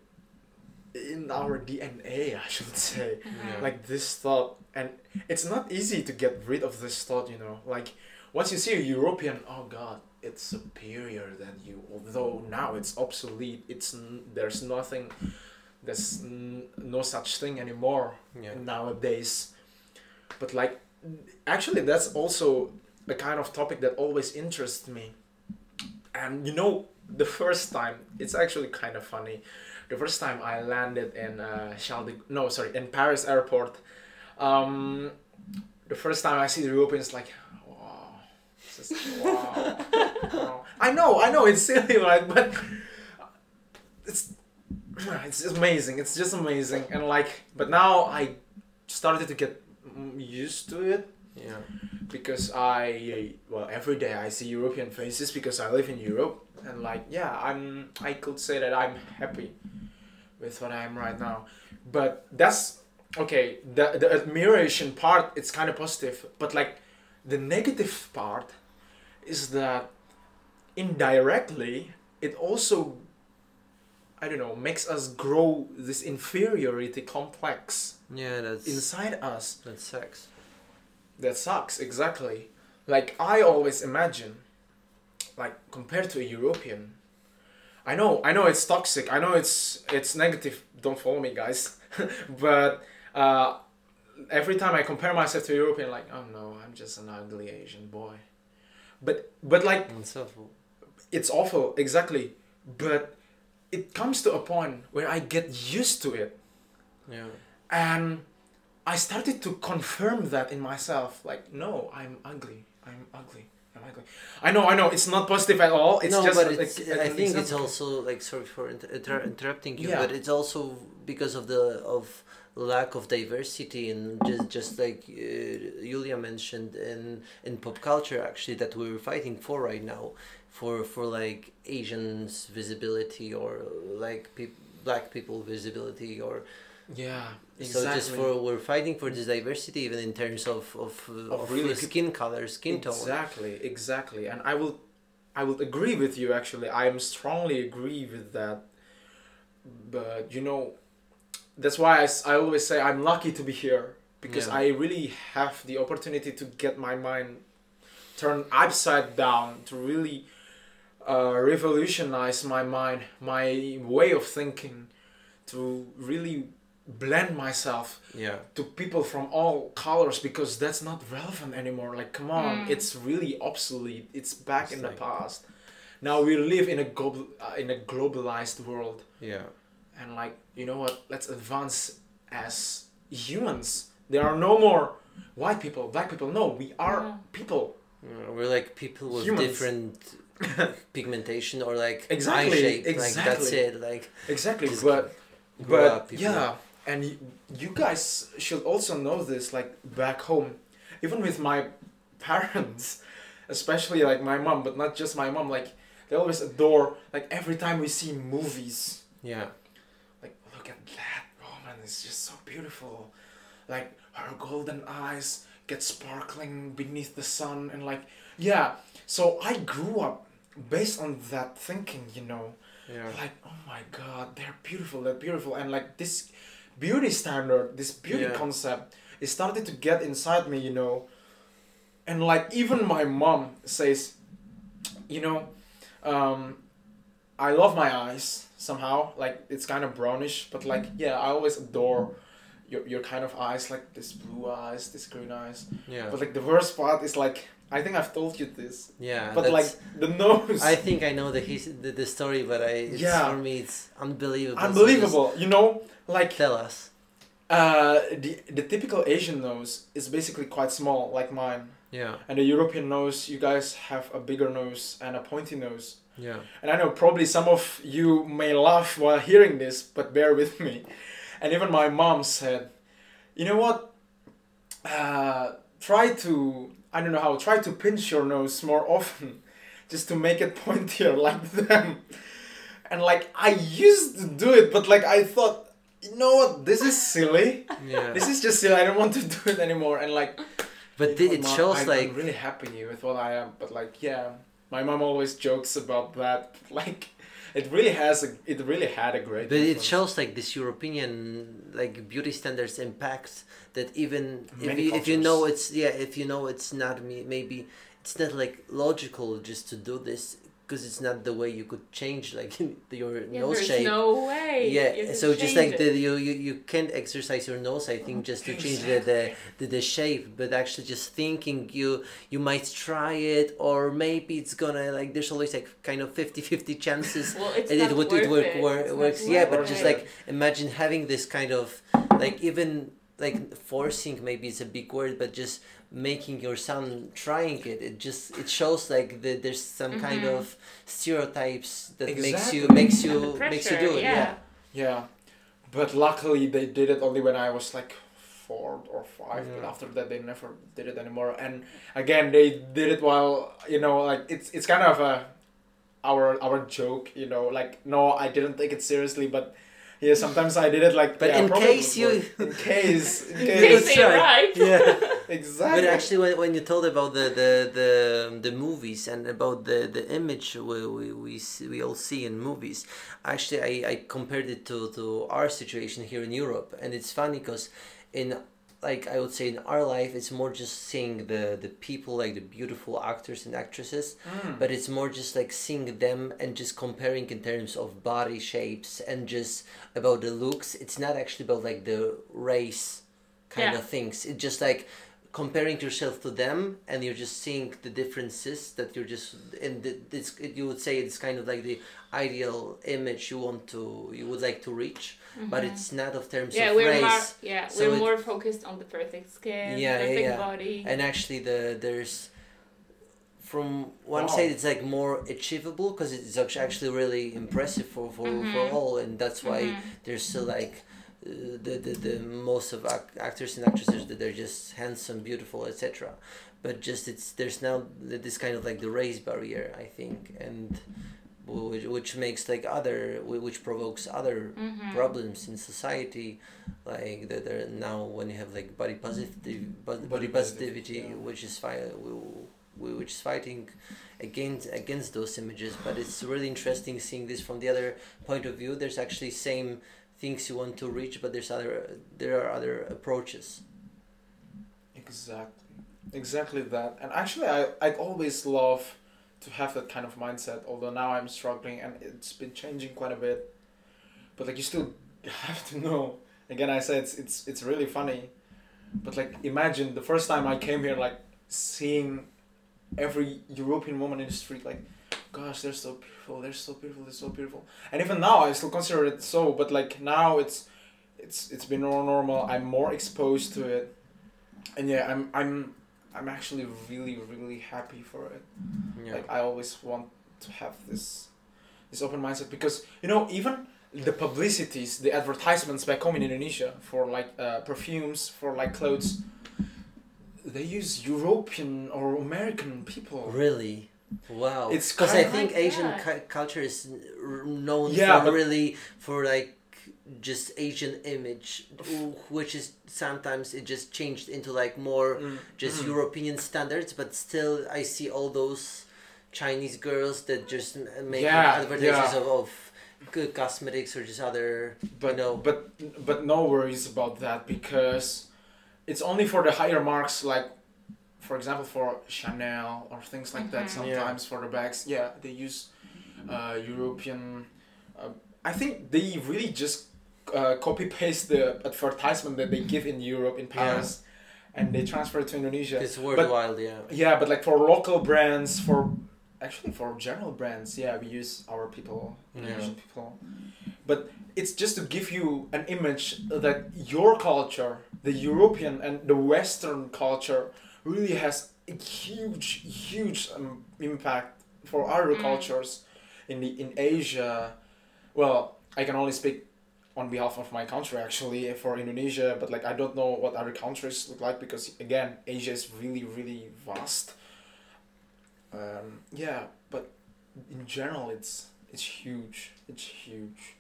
[0.94, 3.18] in our DNA, I should say.
[3.24, 3.60] Yeah.
[3.60, 4.56] like this thought.
[4.74, 4.90] And
[5.28, 7.60] it's not easy to get rid of this thought you know.
[7.66, 7.94] Like
[8.32, 13.64] once you see a european oh god it's superior than you although now it's obsolete.
[13.68, 15.10] It's n- there's nothing
[15.82, 18.54] there's n- no such thing anymore yeah.
[18.54, 19.52] nowadays.
[20.40, 20.80] But like
[21.46, 22.72] actually that's also
[23.08, 25.12] a kind of topic that always interests me.
[26.14, 29.42] And you know the first time it's actually kind of funny.
[29.88, 33.76] The first time i landed in uh, Charles de, no sorry in paris airport
[34.38, 35.10] um,
[35.88, 37.32] the first time i see the europeans like
[37.68, 38.20] wow
[39.22, 42.26] wow, i know i know it's silly right?
[42.34, 42.54] But
[44.06, 44.32] it's
[45.26, 46.84] it's amazing it's just amazing.
[46.90, 48.30] And like but now i
[48.86, 49.62] started to get
[50.16, 51.56] used to it yeah.
[52.08, 56.44] Because I well every day I see European faces because I live in Europe.
[56.66, 59.52] And like yeah I'm I could say that I'm happy
[60.40, 61.46] with what I am right now.
[61.90, 62.80] But that's
[63.16, 66.26] okay the the admiration part it's kind of positive.
[66.38, 66.78] But like
[67.24, 68.50] the negative part
[69.26, 69.90] is that
[70.76, 72.96] indirectly it also
[74.20, 79.54] I don't know makes us grow this inferiority complex yeah that's inside us.
[79.64, 80.28] that sucks
[81.18, 82.48] that sucks, exactly.
[82.86, 84.36] Like, I always imagine,
[85.36, 86.94] like, compared to a European,
[87.86, 91.76] I know, I know it's toxic, I know it's it's negative, don't follow me, guys,
[92.40, 92.82] but
[93.14, 93.58] uh,
[94.30, 97.50] every time I compare myself to a European, like, oh no, I'm just an ugly
[97.50, 98.14] Asian boy.
[99.02, 100.50] But, but like, it's awful
[101.14, 102.32] it's awful, exactly,
[102.78, 103.14] but
[103.70, 106.38] it comes to a point where I get used to it.
[107.10, 107.26] Yeah.
[107.70, 108.22] and
[108.86, 111.24] I started to confirm that in myself.
[111.24, 112.64] Like, no, I'm ugly.
[112.86, 113.46] I'm ugly.
[113.74, 114.04] I'm ugly.
[114.42, 114.64] I know.
[114.68, 114.88] I know.
[114.90, 116.00] It's not positive at all.
[116.00, 116.36] It's no, just.
[116.38, 119.88] but like, it's, an I think it's also like sorry for inter- inter- interrupting you,
[119.88, 120.00] Yeah.
[120.00, 120.76] but it's also
[121.06, 122.22] because of the of
[122.56, 128.54] lack of diversity and just just like uh, Julia mentioned in in pop culture actually
[128.62, 130.12] that we're fighting for right now
[130.50, 133.62] for for like Asians visibility or
[134.06, 134.54] like peop
[134.84, 136.42] black people visibility or
[136.92, 137.28] Yeah.
[137.62, 141.50] so just for we're fighting for this diversity even in terms of of, Of of
[141.50, 144.26] really skin color skin tone Exactly, exactly.
[144.26, 144.80] And I will
[145.36, 146.68] I will agree with you actually.
[146.68, 148.58] I am strongly agree with that.
[149.90, 150.72] But you know
[151.58, 154.56] that's why I, I always say I'm lucky to be here because Yeah.
[154.56, 157.38] I really have the opportunity to get my mind
[158.16, 160.26] turned upside down to really
[161.08, 164.88] uh, revolutionize my mind, my way of thinking,
[165.46, 166.48] to really
[166.86, 171.96] blend myself yeah to people from all colors because that's not relevant anymore.
[171.96, 172.70] Like, come on, Mm.
[172.70, 174.08] it's really obsolete.
[174.12, 175.46] It's back It's in like- the past.
[176.02, 179.44] Now we live in a global, uh, in a globalized world, yeah
[179.98, 180.94] and like, you know what?
[181.08, 181.76] Let's advance
[182.30, 183.68] as humans.
[184.10, 184.84] There are no more
[185.36, 186.28] white people, black people.
[186.40, 187.16] No, we are Yeah.
[187.32, 187.76] people.
[188.02, 189.46] Yeah, we're like people with Humans.
[189.48, 189.96] different
[190.92, 192.86] pigmentation or like Exactly, eye shape.
[192.86, 193.22] Exactly.
[193.22, 193.80] Like that's it.
[193.80, 195.14] Like Exactly, Just but
[195.62, 196.56] grow but up, yeah,
[196.86, 197.18] and
[197.58, 199.52] you guys should also know this.
[199.52, 200.56] Like back home,
[201.02, 201.66] even with my
[202.18, 203.02] parents,
[203.48, 205.48] especially like my mom, but not just my mom.
[205.48, 205.68] Like
[206.08, 206.96] they always adore.
[207.12, 209.46] Like every time we see movies, yeah,
[210.22, 213.10] like look at that woman, it's just so beautiful.
[213.68, 218.02] Like her golden eyes get sparkling beneath the sun, and like
[218.38, 218.76] yeah.
[219.06, 220.26] So I grew up
[220.70, 222.54] based on that thinking, you know
[222.92, 226.30] yeah, like oh my god they're beautiful they're beautiful and like this
[226.78, 228.32] beauty standard this beauty Yeah.
[228.38, 231.06] concept it started to get inside me you know.
[232.06, 234.14] And like even my mom says
[235.08, 235.48] you know
[236.02, 236.56] um
[237.38, 241.56] i love my eyes somehow like it's kind of brownish but like yeah i always
[241.56, 242.10] adore
[242.68, 245.66] your, your kind of eyes like this blue eyes this green eyes.
[245.88, 249.32] Yeah, but like the worst part is like i think i've told you this yeah.
[249.34, 249.66] but like
[249.98, 252.74] the nose I think I know the his the, the story, but I
[253.06, 253.30] Yeah.
[253.30, 254.60] for me it's unbelievable.
[254.60, 256.90] So unbelievable you know like tell us.
[257.50, 261.62] Uh, the the typical Asian nose is basically quite small, like mine,
[262.00, 263.16] Yeah, and the European nose.
[263.32, 265.86] You guys have a bigger nose and a pointy nose.
[266.16, 270.34] yeah, And I know probably some of you may laugh while hearing this, but bear
[270.34, 270.74] with me.
[271.40, 272.62] And even my mom said,
[273.38, 273.78] "You know what?
[274.84, 275.46] Uh,
[275.80, 276.32] try to
[276.94, 277.36] I don't know how.
[277.36, 279.42] Try to pinch your nose more often,
[279.88, 281.98] just to make it pointier like them."
[282.90, 285.66] And like I used to do it, but like I thought,
[286.00, 286.64] you know what?
[286.64, 288.12] This is silly yeah.
[288.12, 288.74] this is just silly.
[288.74, 289.98] I don't want to do it anymore.
[289.98, 290.38] And like,
[290.96, 293.52] but it Mom, shows I'm, like I'm really happy with what I am.
[293.58, 294.30] But like, yeah,
[294.70, 296.56] my mom always jokes about that.
[296.70, 297.08] Like,
[297.54, 299.48] it really has a, it really had a great.
[299.48, 303.44] But it shows like this European like beauty standards impact
[303.74, 307.24] that even if you, if you know it's yeah if you know it's not me
[307.26, 307.66] maybe
[308.00, 310.36] it's not like logical just to do this
[310.66, 312.52] because it's not the way you could change like
[312.90, 313.84] your Yeah, nose shape.
[313.84, 314.70] no way.
[314.78, 318.24] yeah, can so just like the you, you you can't exercise your nose I think
[318.24, 319.20] just to change the, the
[319.58, 324.54] the the shape, but actually just thinking you you might try it or maybe it's
[324.62, 328.10] gonna like there's always like kind of 50-50 chances Well, it's and not it would
[328.12, 328.62] worth it work, it.
[328.64, 331.66] wor- It's not works yeah but worth just like imagine having this kind of
[332.24, 333.36] like even like
[333.70, 335.60] forcing maybe it's a big word but just
[335.94, 340.38] making your son trying it it just it shows like the, there's some kind Mhm.
[340.38, 344.14] of stereotypes that makes you makes you And the makes you do it yeah.
[344.14, 344.34] yeah
[344.82, 345.00] Yeah,
[345.70, 347.92] but luckily they did it only when I was like
[348.46, 349.44] four or five.
[349.54, 351.30] But after that, they never did it anymore.
[351.44, 351.62] And
[351.94, 352.46] again, they
[352.78, 353.34] did it while
[353.72, 355.12] you know, like it's it's kind of a
[356.10, 357.44] our our joke, you know.
[357.58, 359.54] Like no, I didn't take it seriously, but
[360.00, 361.12] yeah, sometimes I did it like.
[361.22, 364.50] But yeah, in case you- in case, in In case, case they're right.
[364.50, 364.56] right.
[364.70, 365.80] yeah exactly.
[365.82, 369.88] But actually, when, when you told about the the, the, the movies and about the,
[369.92, 372.86] the image we, we, we, see, we all see in movies,
[373.24, 376.76] actually, I, I compared it to, to our situation here in Europe.
[376.80, 377.70] And it's funny because
[378.12, 378.36] in,
[378.82, 382.34] like, I would say in our life, it's more just seeing the, the people, like
[382.34, 384.58] the beautiful actors and actresses, Mm.
[384.58, 389.00] but it's more just like seeing them and just comparing in terms of body shapes
[389.00, 389.64] and just
[389.94, 390.74] about the looks.
[390.74, 393.02] It's not actually about like the race
[393.48, 393.78] kind Yeah.
[393.78, 394.26] of things.
[394.26, 394.86] It's just like
[395.42, 396.58] comparing yourself to them
[396.90, 399.28] and you're just seeing the differences that you're just
[399.64, 400.26] and the, this
[400.58, 401.76] you would say it's kind of like the
[402.24, 402.58] ideal
[402.96, 403.82] image you want to
[404.18, 405.04] you would like to reach
[405.52, 406.62] but it's not of terms Mm-hmm.
[406.62, 409.70] yeah, of we're race more yeah So we're it- more focused on the perfect skin,
[409.70, 410.36] Yeah, yeah, perfect yeah.
[410.48, 410.76] body.
[410.90, 412.14] and actually the there's
[413.50, 413.66] from
[414.18, 414.34] one Wow.
[414.36, 418.72] side it's like more achievable because it's actually really impressive for for, for Mhm.
[418.76, 419.76] all and that's why Mhm.
[420.04, 420.74] there's still like
[421.24, 426.10] the, the the most of ac- actors and actresses that they're just handsome beautiful etc
[426.62, 430.80] but just it's there's now this kind of like the race barrier i think and
[431.46, 434.92] which, which makes like other which provokes other Mhm.
[434.94, 436.40] problems in society
[436.86, 439.30] like that are now when you have like body positive
[439.84, 441.26] body, Body positivity positive, yeah.
[441.26, 442.46] which is fi- w-
[442.76, 443.68] which is fighting
[444.20, 447.88] against against those images but it's really interesting seeing this from the other
[448.26, 449.80] point of view there's actually same
[450.18, 453.62] things you want to reach but there's other there are other approaches
[455.06, 455.64] Exactly.
[456.12, 456.98] Exactly that.
[457.00, 458.96] And actually, I, I'd always love
[459.40, 463.12] to have that kind of mindset, although now I'm struggling and it's been changing quite
[463.12, 463.54] a bit.
[464.36, 464.92] But like, you still
[465.26, 466.16] have to know.
[466.50, 468.30] Again, I say it's, it's, it's really funny.
[468.94, 472.26] But like, imagine the first time I came here, like, seeing
[472.96, 474.82] every European woman in the street, like,
[475.34, 477.62] gosh, they're so beautiful, they're so beautiful, they're so beautiful.
[477.90, 480.68] And even now, I still consider it so, but like, now it's,
[481.18, 482.46] it's, it's been more normal.
[482.52, 483.84] I'm more exposed to it.
[484.76, 485.74] And yeah i'm i'm
[486.14, 488.42] i'm actually really really happy for it.
[489.04, 489.14] Yeah.
[489.14, 490.06] Like i always want
[490.40, 491.28] to have this
[491.90, 496.74] this open mindset because you know even the publicities the advertisements back home in indonesia
[496.80, 499.22] for like uh, perfumes for like clothes
[500.44, 503.30] they use european or american people.
[503.30, 503.90] Really
[504.28, 506.88] wow It's because i think my asian cu- culture is
[507.68, 509.48] known Yeah, for but- really for like
[510.20, 511.66] just asian image
[512.30, 515.86] which is sometimes it just changed into like more Mm, just mm.
[515.86, 518.84] European standards, but still I see all those
[519.32, 522.20] Chinese girls that just m- make Yeah, advertisements yeah.
[522.20, 522.48] of, of
[523.16, 524.76] good cosmetics or just other.
[525.00, 525.36] but know.
[525.36, 525.58] but
[526.08, 528.26] but no worries about that because
[528.86, 530.46] it's only for the higher marks like
[531.28, 533.70] for example for chanel or things like that Mhm.
[533.78, 535.56] sometimes for the bags yeah they use
[536.34, 537.20] uh, european
[538.00, 538.10] uh,
[538.50, 539.76] i think they really just
[540.38, 544.02] uh, copy paste the advertisement that they give in europe in paris
[544.56, 546.80] and they transfer it to indonesia It's worthwhile, yeah.
[547.02, 548.78] yeah, but like for local brands, for
[549.46, 552.40] actually for general brands, yeah, we use our people, Yeah.
[552.42, 553.06] Indonesian people.
[553.90, 553.98] But
[554.40, 556.04] it's just to give you an image
[556.44, 556.56] that
[556.94, 557.74] your culture,
[558.08, 560.42] the European and the Western culture,
[560.84, 565.20] really has a huge, huge um, impact for other Mm.
[565.22, 565.84] cultures
[566.28, 567.54] in the in Asia.
[568.14, 569.46] Well, I can only speak
[569.96, 573.52] on behalf of my country actually for Indonesia, but like I don't know what other
[573.52, 577.12] countries look like because again Asia is really really vast.
[578.52, 579.90] Um, yeah, but
[580.50, 582.52] in general it's it's huge.
[582.68, 583.56] It's huge,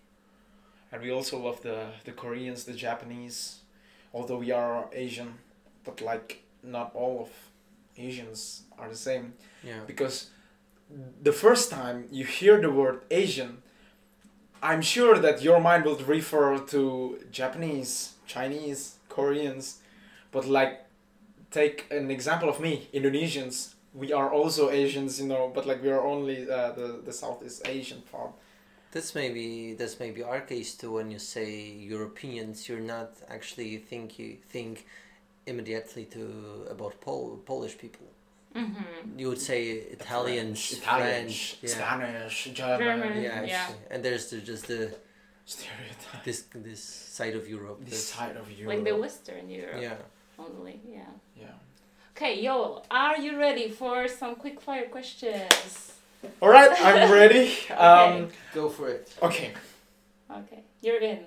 [0.92, 3.60] and we also love the the Koreans, the Japanese,
[4.12, 5.38] although we are Asian,
[5.84, 7.28] but like not all of
[7.96, 9.80] Asians are the same Yeah.
[9.86, 10.30] because
[11.22, 13.62] the first time you hear the word Asian,
[14.62, 19.78] I'm sure that your mind will refer to Japanese, Chinese, Koreans,
[20.32, 20.80] but like
[21.50, 23.74] take an example of me, Indonesians.
[23.92, 27.62] We are also Asians, you know, but like we are only uh, the the Southeast
[27.68, 28.32] Asian part.
[28.90, 30.92] That's maybe that's maybe our case too.
[30.92, 31.48] When you say
[31.94, 34.86] Europeans, you're not actually think you think
[35.46, 38.06] immediately to about Pol- Polish people.
[38.54, 39.18] Mm-hmm.
[39.18, 39.62] You would say
[39.98, 41.68] Italians, French, Italian, French, yeah.
[41.70, 42.78] Spanish, German.
[43.00, 43.22] German.
[43.22, 43.66] Yeah, Yeah.
[43.90, 44.94] and there's the, just the
[45.44, 46.24] Stereotype.
[46.24, 47.78] this this side of Europe.
[47.84, 48.74] This that's- side of Europe.
[48.76, 49.96] Like the Western Europe yeah.
[50.38, 50.80] only.
[50.88, 51.00] Yeah.
[51.36, 51.46] yeah.
[52.16, 55.92] Okay, yo, are you ready for some quick fire questions?
[56.40, 57.52] All right, I'm ready.
[57.76, 59.12] Um, Go for it.
[59.20, 59.52] okay.
[60.30, 61.24] Okay, you're in.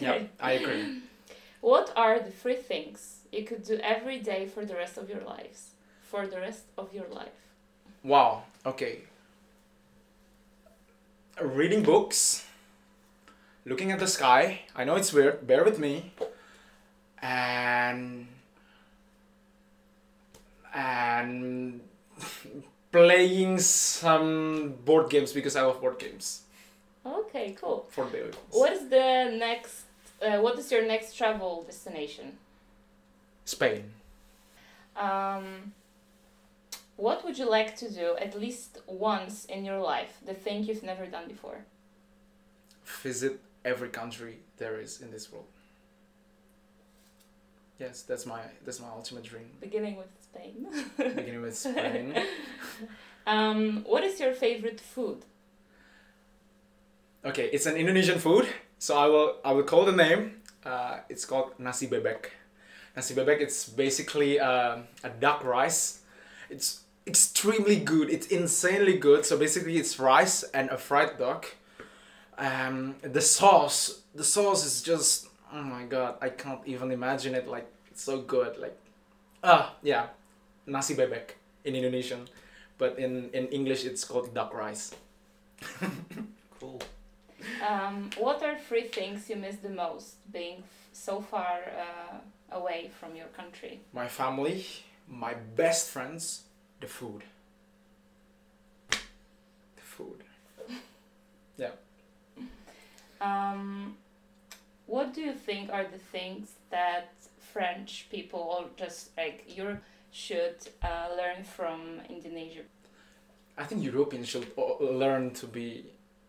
[0.00, 1.02] Yeah, I agree.
[1.60, 5.22] What are the three things you could do every day for the rest of your
[5.22, 5.70] lives?
[6.02, 7.38] For the rest of your life.
[8.02, 8.44] Wow.
[8.64, 9.00] Okay.
[11.40, 12.44] Reading books,
[13.64, 14.62] looking at the sky.
[14.74, 15.46] I know it's weird.
[15.46, 16.12] Bear with me.
[17.22, 18.26] And
[20.74, 21.80] and
[22.92, 26.42] playing some board games because I love board games
[27.06, 27.86] Okay, cool.
[27.90, 28.34] for ones.
[28.50, 29.82] What is the next?
[30.20, 32.36] Uh, what is your next travel destination?
[33.48, 33.84] Spain.
[34.94, 35.72] Um,
[36.96, 40.18] what would you like to do at least once in your life?
[40.26, 41.64] The thing you've never done before.
[43.02, 45.46] Visit every country there is in this world.
[47.78, 49.48] Yes, that's my that's my ultimate dream.
[49.60, 50.66] Beginning with Spain.
[50.98, 52.14] Beginning with Spain.
[53.26, 55.24] um, what is your favorite food?
[57.24, 58.46] Okay, it's an Indonesian food,
[58.78, 60.42] so I will I will call the name.
[60.64, 62.37] Uh, it's called nasi bebek.
[62.98, 63.40] Nasi bebek.
[63.40, 66.00] It's basically um a duck rice.
[66.50, 68.10] It's extremely good.
[68.10, 69.24] It's insanely good.
[69.24, 71.46] So basically, it's rice and a fried duck.
[72.36, 76.16] Um, the sauce, the sauce is just oh my god!
[76.20, 77.46] I can't even imagine it.
[77.46, 78.58] Like it's so good.
[78.58, 78.76] Like
[79.44, 80.06] ah yeah,
[80.66, 82.26] nasi bebek in Indonesian,
[82.78, 84.90] but in in English it's called duck rice.
[86.60, 86.82] Cool.
[87.62, 92.18] Um, what are three things you miss the most being f- so far uh,
[92.52, 93.80] away from your country?
[93.92, 94.64] my family,
[95.08, 96.44] my best friends,
[96.80, 97.24] the food.
[98.90, 100.24] The food.
[101.56, 101.70] yeah.
[103.20, 103.96] Um,
[104.86, 107.12] what do you think are the things that
[107.52, 112.62] French people or just like Europe should uh, learn from Indonesia?
[113.56, 114.46] I think Europeans should
[114.80, 115.84] learn to be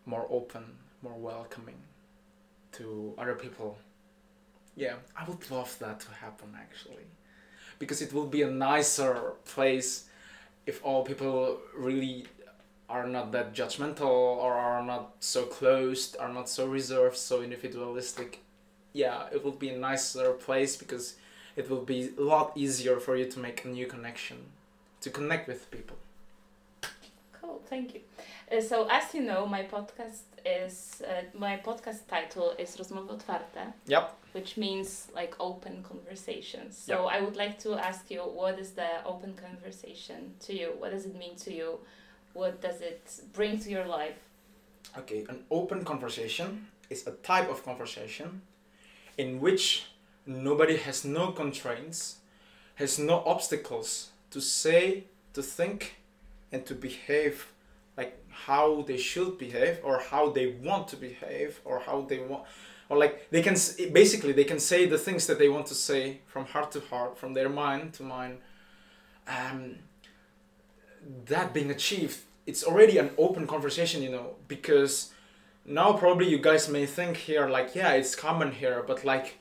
[0.06, 0.64] more open,
[1.04, 1.78] more welcoming
[2.74, 3.78] to other people.
[4.76, 7.08] Yeah, I would love that to happen actually.
[7.80, 10.06] Because it will be a nicer place
[10.66, 12.28] if all people really
[12.90, 18.40] are not that judgmental or are not so closed, are not so reserved, so individualistic.
[18.94, 21.16] Yeah, it will be a nicer place because
[21.56, 24.38] it will be a lot easier for you to make a new connection,
[25.02, 25.98] to connect with people.
[27.42, 28.02] Cool, thank you.
[28.52, 33.74] Uh, so, as you know, my podcast is uh, my podcast title is Rozmowy Otwarte,
[33.86, 34.16] Yep.
[34.32, 36.78] which means like open conversations.
[36.78, 40.74] So, I would like to ask you, what is the open conversation to you?
[40.80, 41.80] What does it mean to you?
[42.34, 44.18] What does it bring to your life?
[44.98, 48.42] Okay, an open conversation is a type of conversation
[49.18, 49.86] in which
[50.26, 52.18] nobody has no constraints,
[52.76, 55.96] has no obstacles to say, to think,
[56.52, 57.48] and to behave
[58.00, 58.14] like
[58.48, 62.44] how they should behave or how they want to behave or how they want
[62.90, 63.56] or like they can
[64.02, 67.18] basically they can say the things that they want to say from heart to heart
[67.22, 68.36] from their mind to mind.
[69.38, 69.62] Um,
[71.34, 72.18] that being achieved
[72.50, 75.12] it's already an open conversation you know because
[75.66, 79.38] now probably you guys may think here like yeah it's common here but like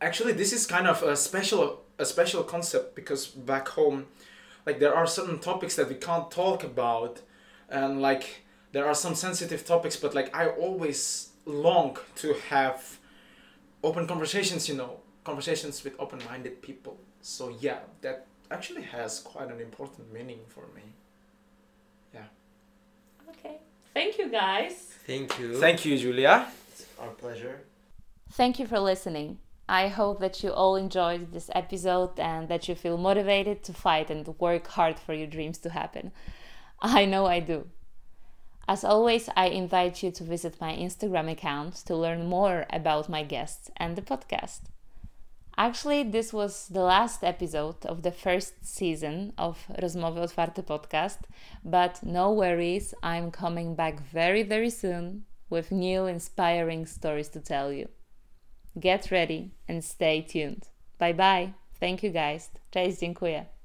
[0.00, 4.06] actually this is kind of a special a special concept because back home
[4.66, 7.22] like there are certain topics that we can't talk about
[7.68, 8.42] and like
[8.72, 12.98] there are some sensitive topics but like i always long to have
[13.82, 19.60] open conversations you know conversations with open-minded people so yeah that actually has quite an
[19.60, 20.82] important meaning for me
[22.14, 22.24] yeah
[23.30, 23.58] Okay.
[23.94, 24.72] Thank you, guys.
[25.06, 25.58] Thank you.
[25.60, 27.60] thank you julia It's our pleasure.
[28.32, 29.38] Thank you for listening.
[29.68, 34.10] I hope that you all enjoyed this episode and that you feel motivated to fight
[34.10, 36.10] and work hard for your dreams to happen.
[36.80, 37.68] I know I do.
[38.68, 43.22] As always, I invite you to visit my Instagram account to learn more about my
[43.22, 44.60] guests and the podcast.
[45.56, 51.18] Actually, this was the last episode of the first season of Rozmowy Otwarte podcast,
[51.64, 57.72] but no worries, I'm coming back very, very soon with new inspiring stories to tell
[57.72, 57.88] you.
[58.78, 60.68] Get ready and stay tuned.
[60.98, 61.54] Bye bye.
[61.80, 62.50] Thank you guys.
[62.70, 63.57] Cześć, dziękuję.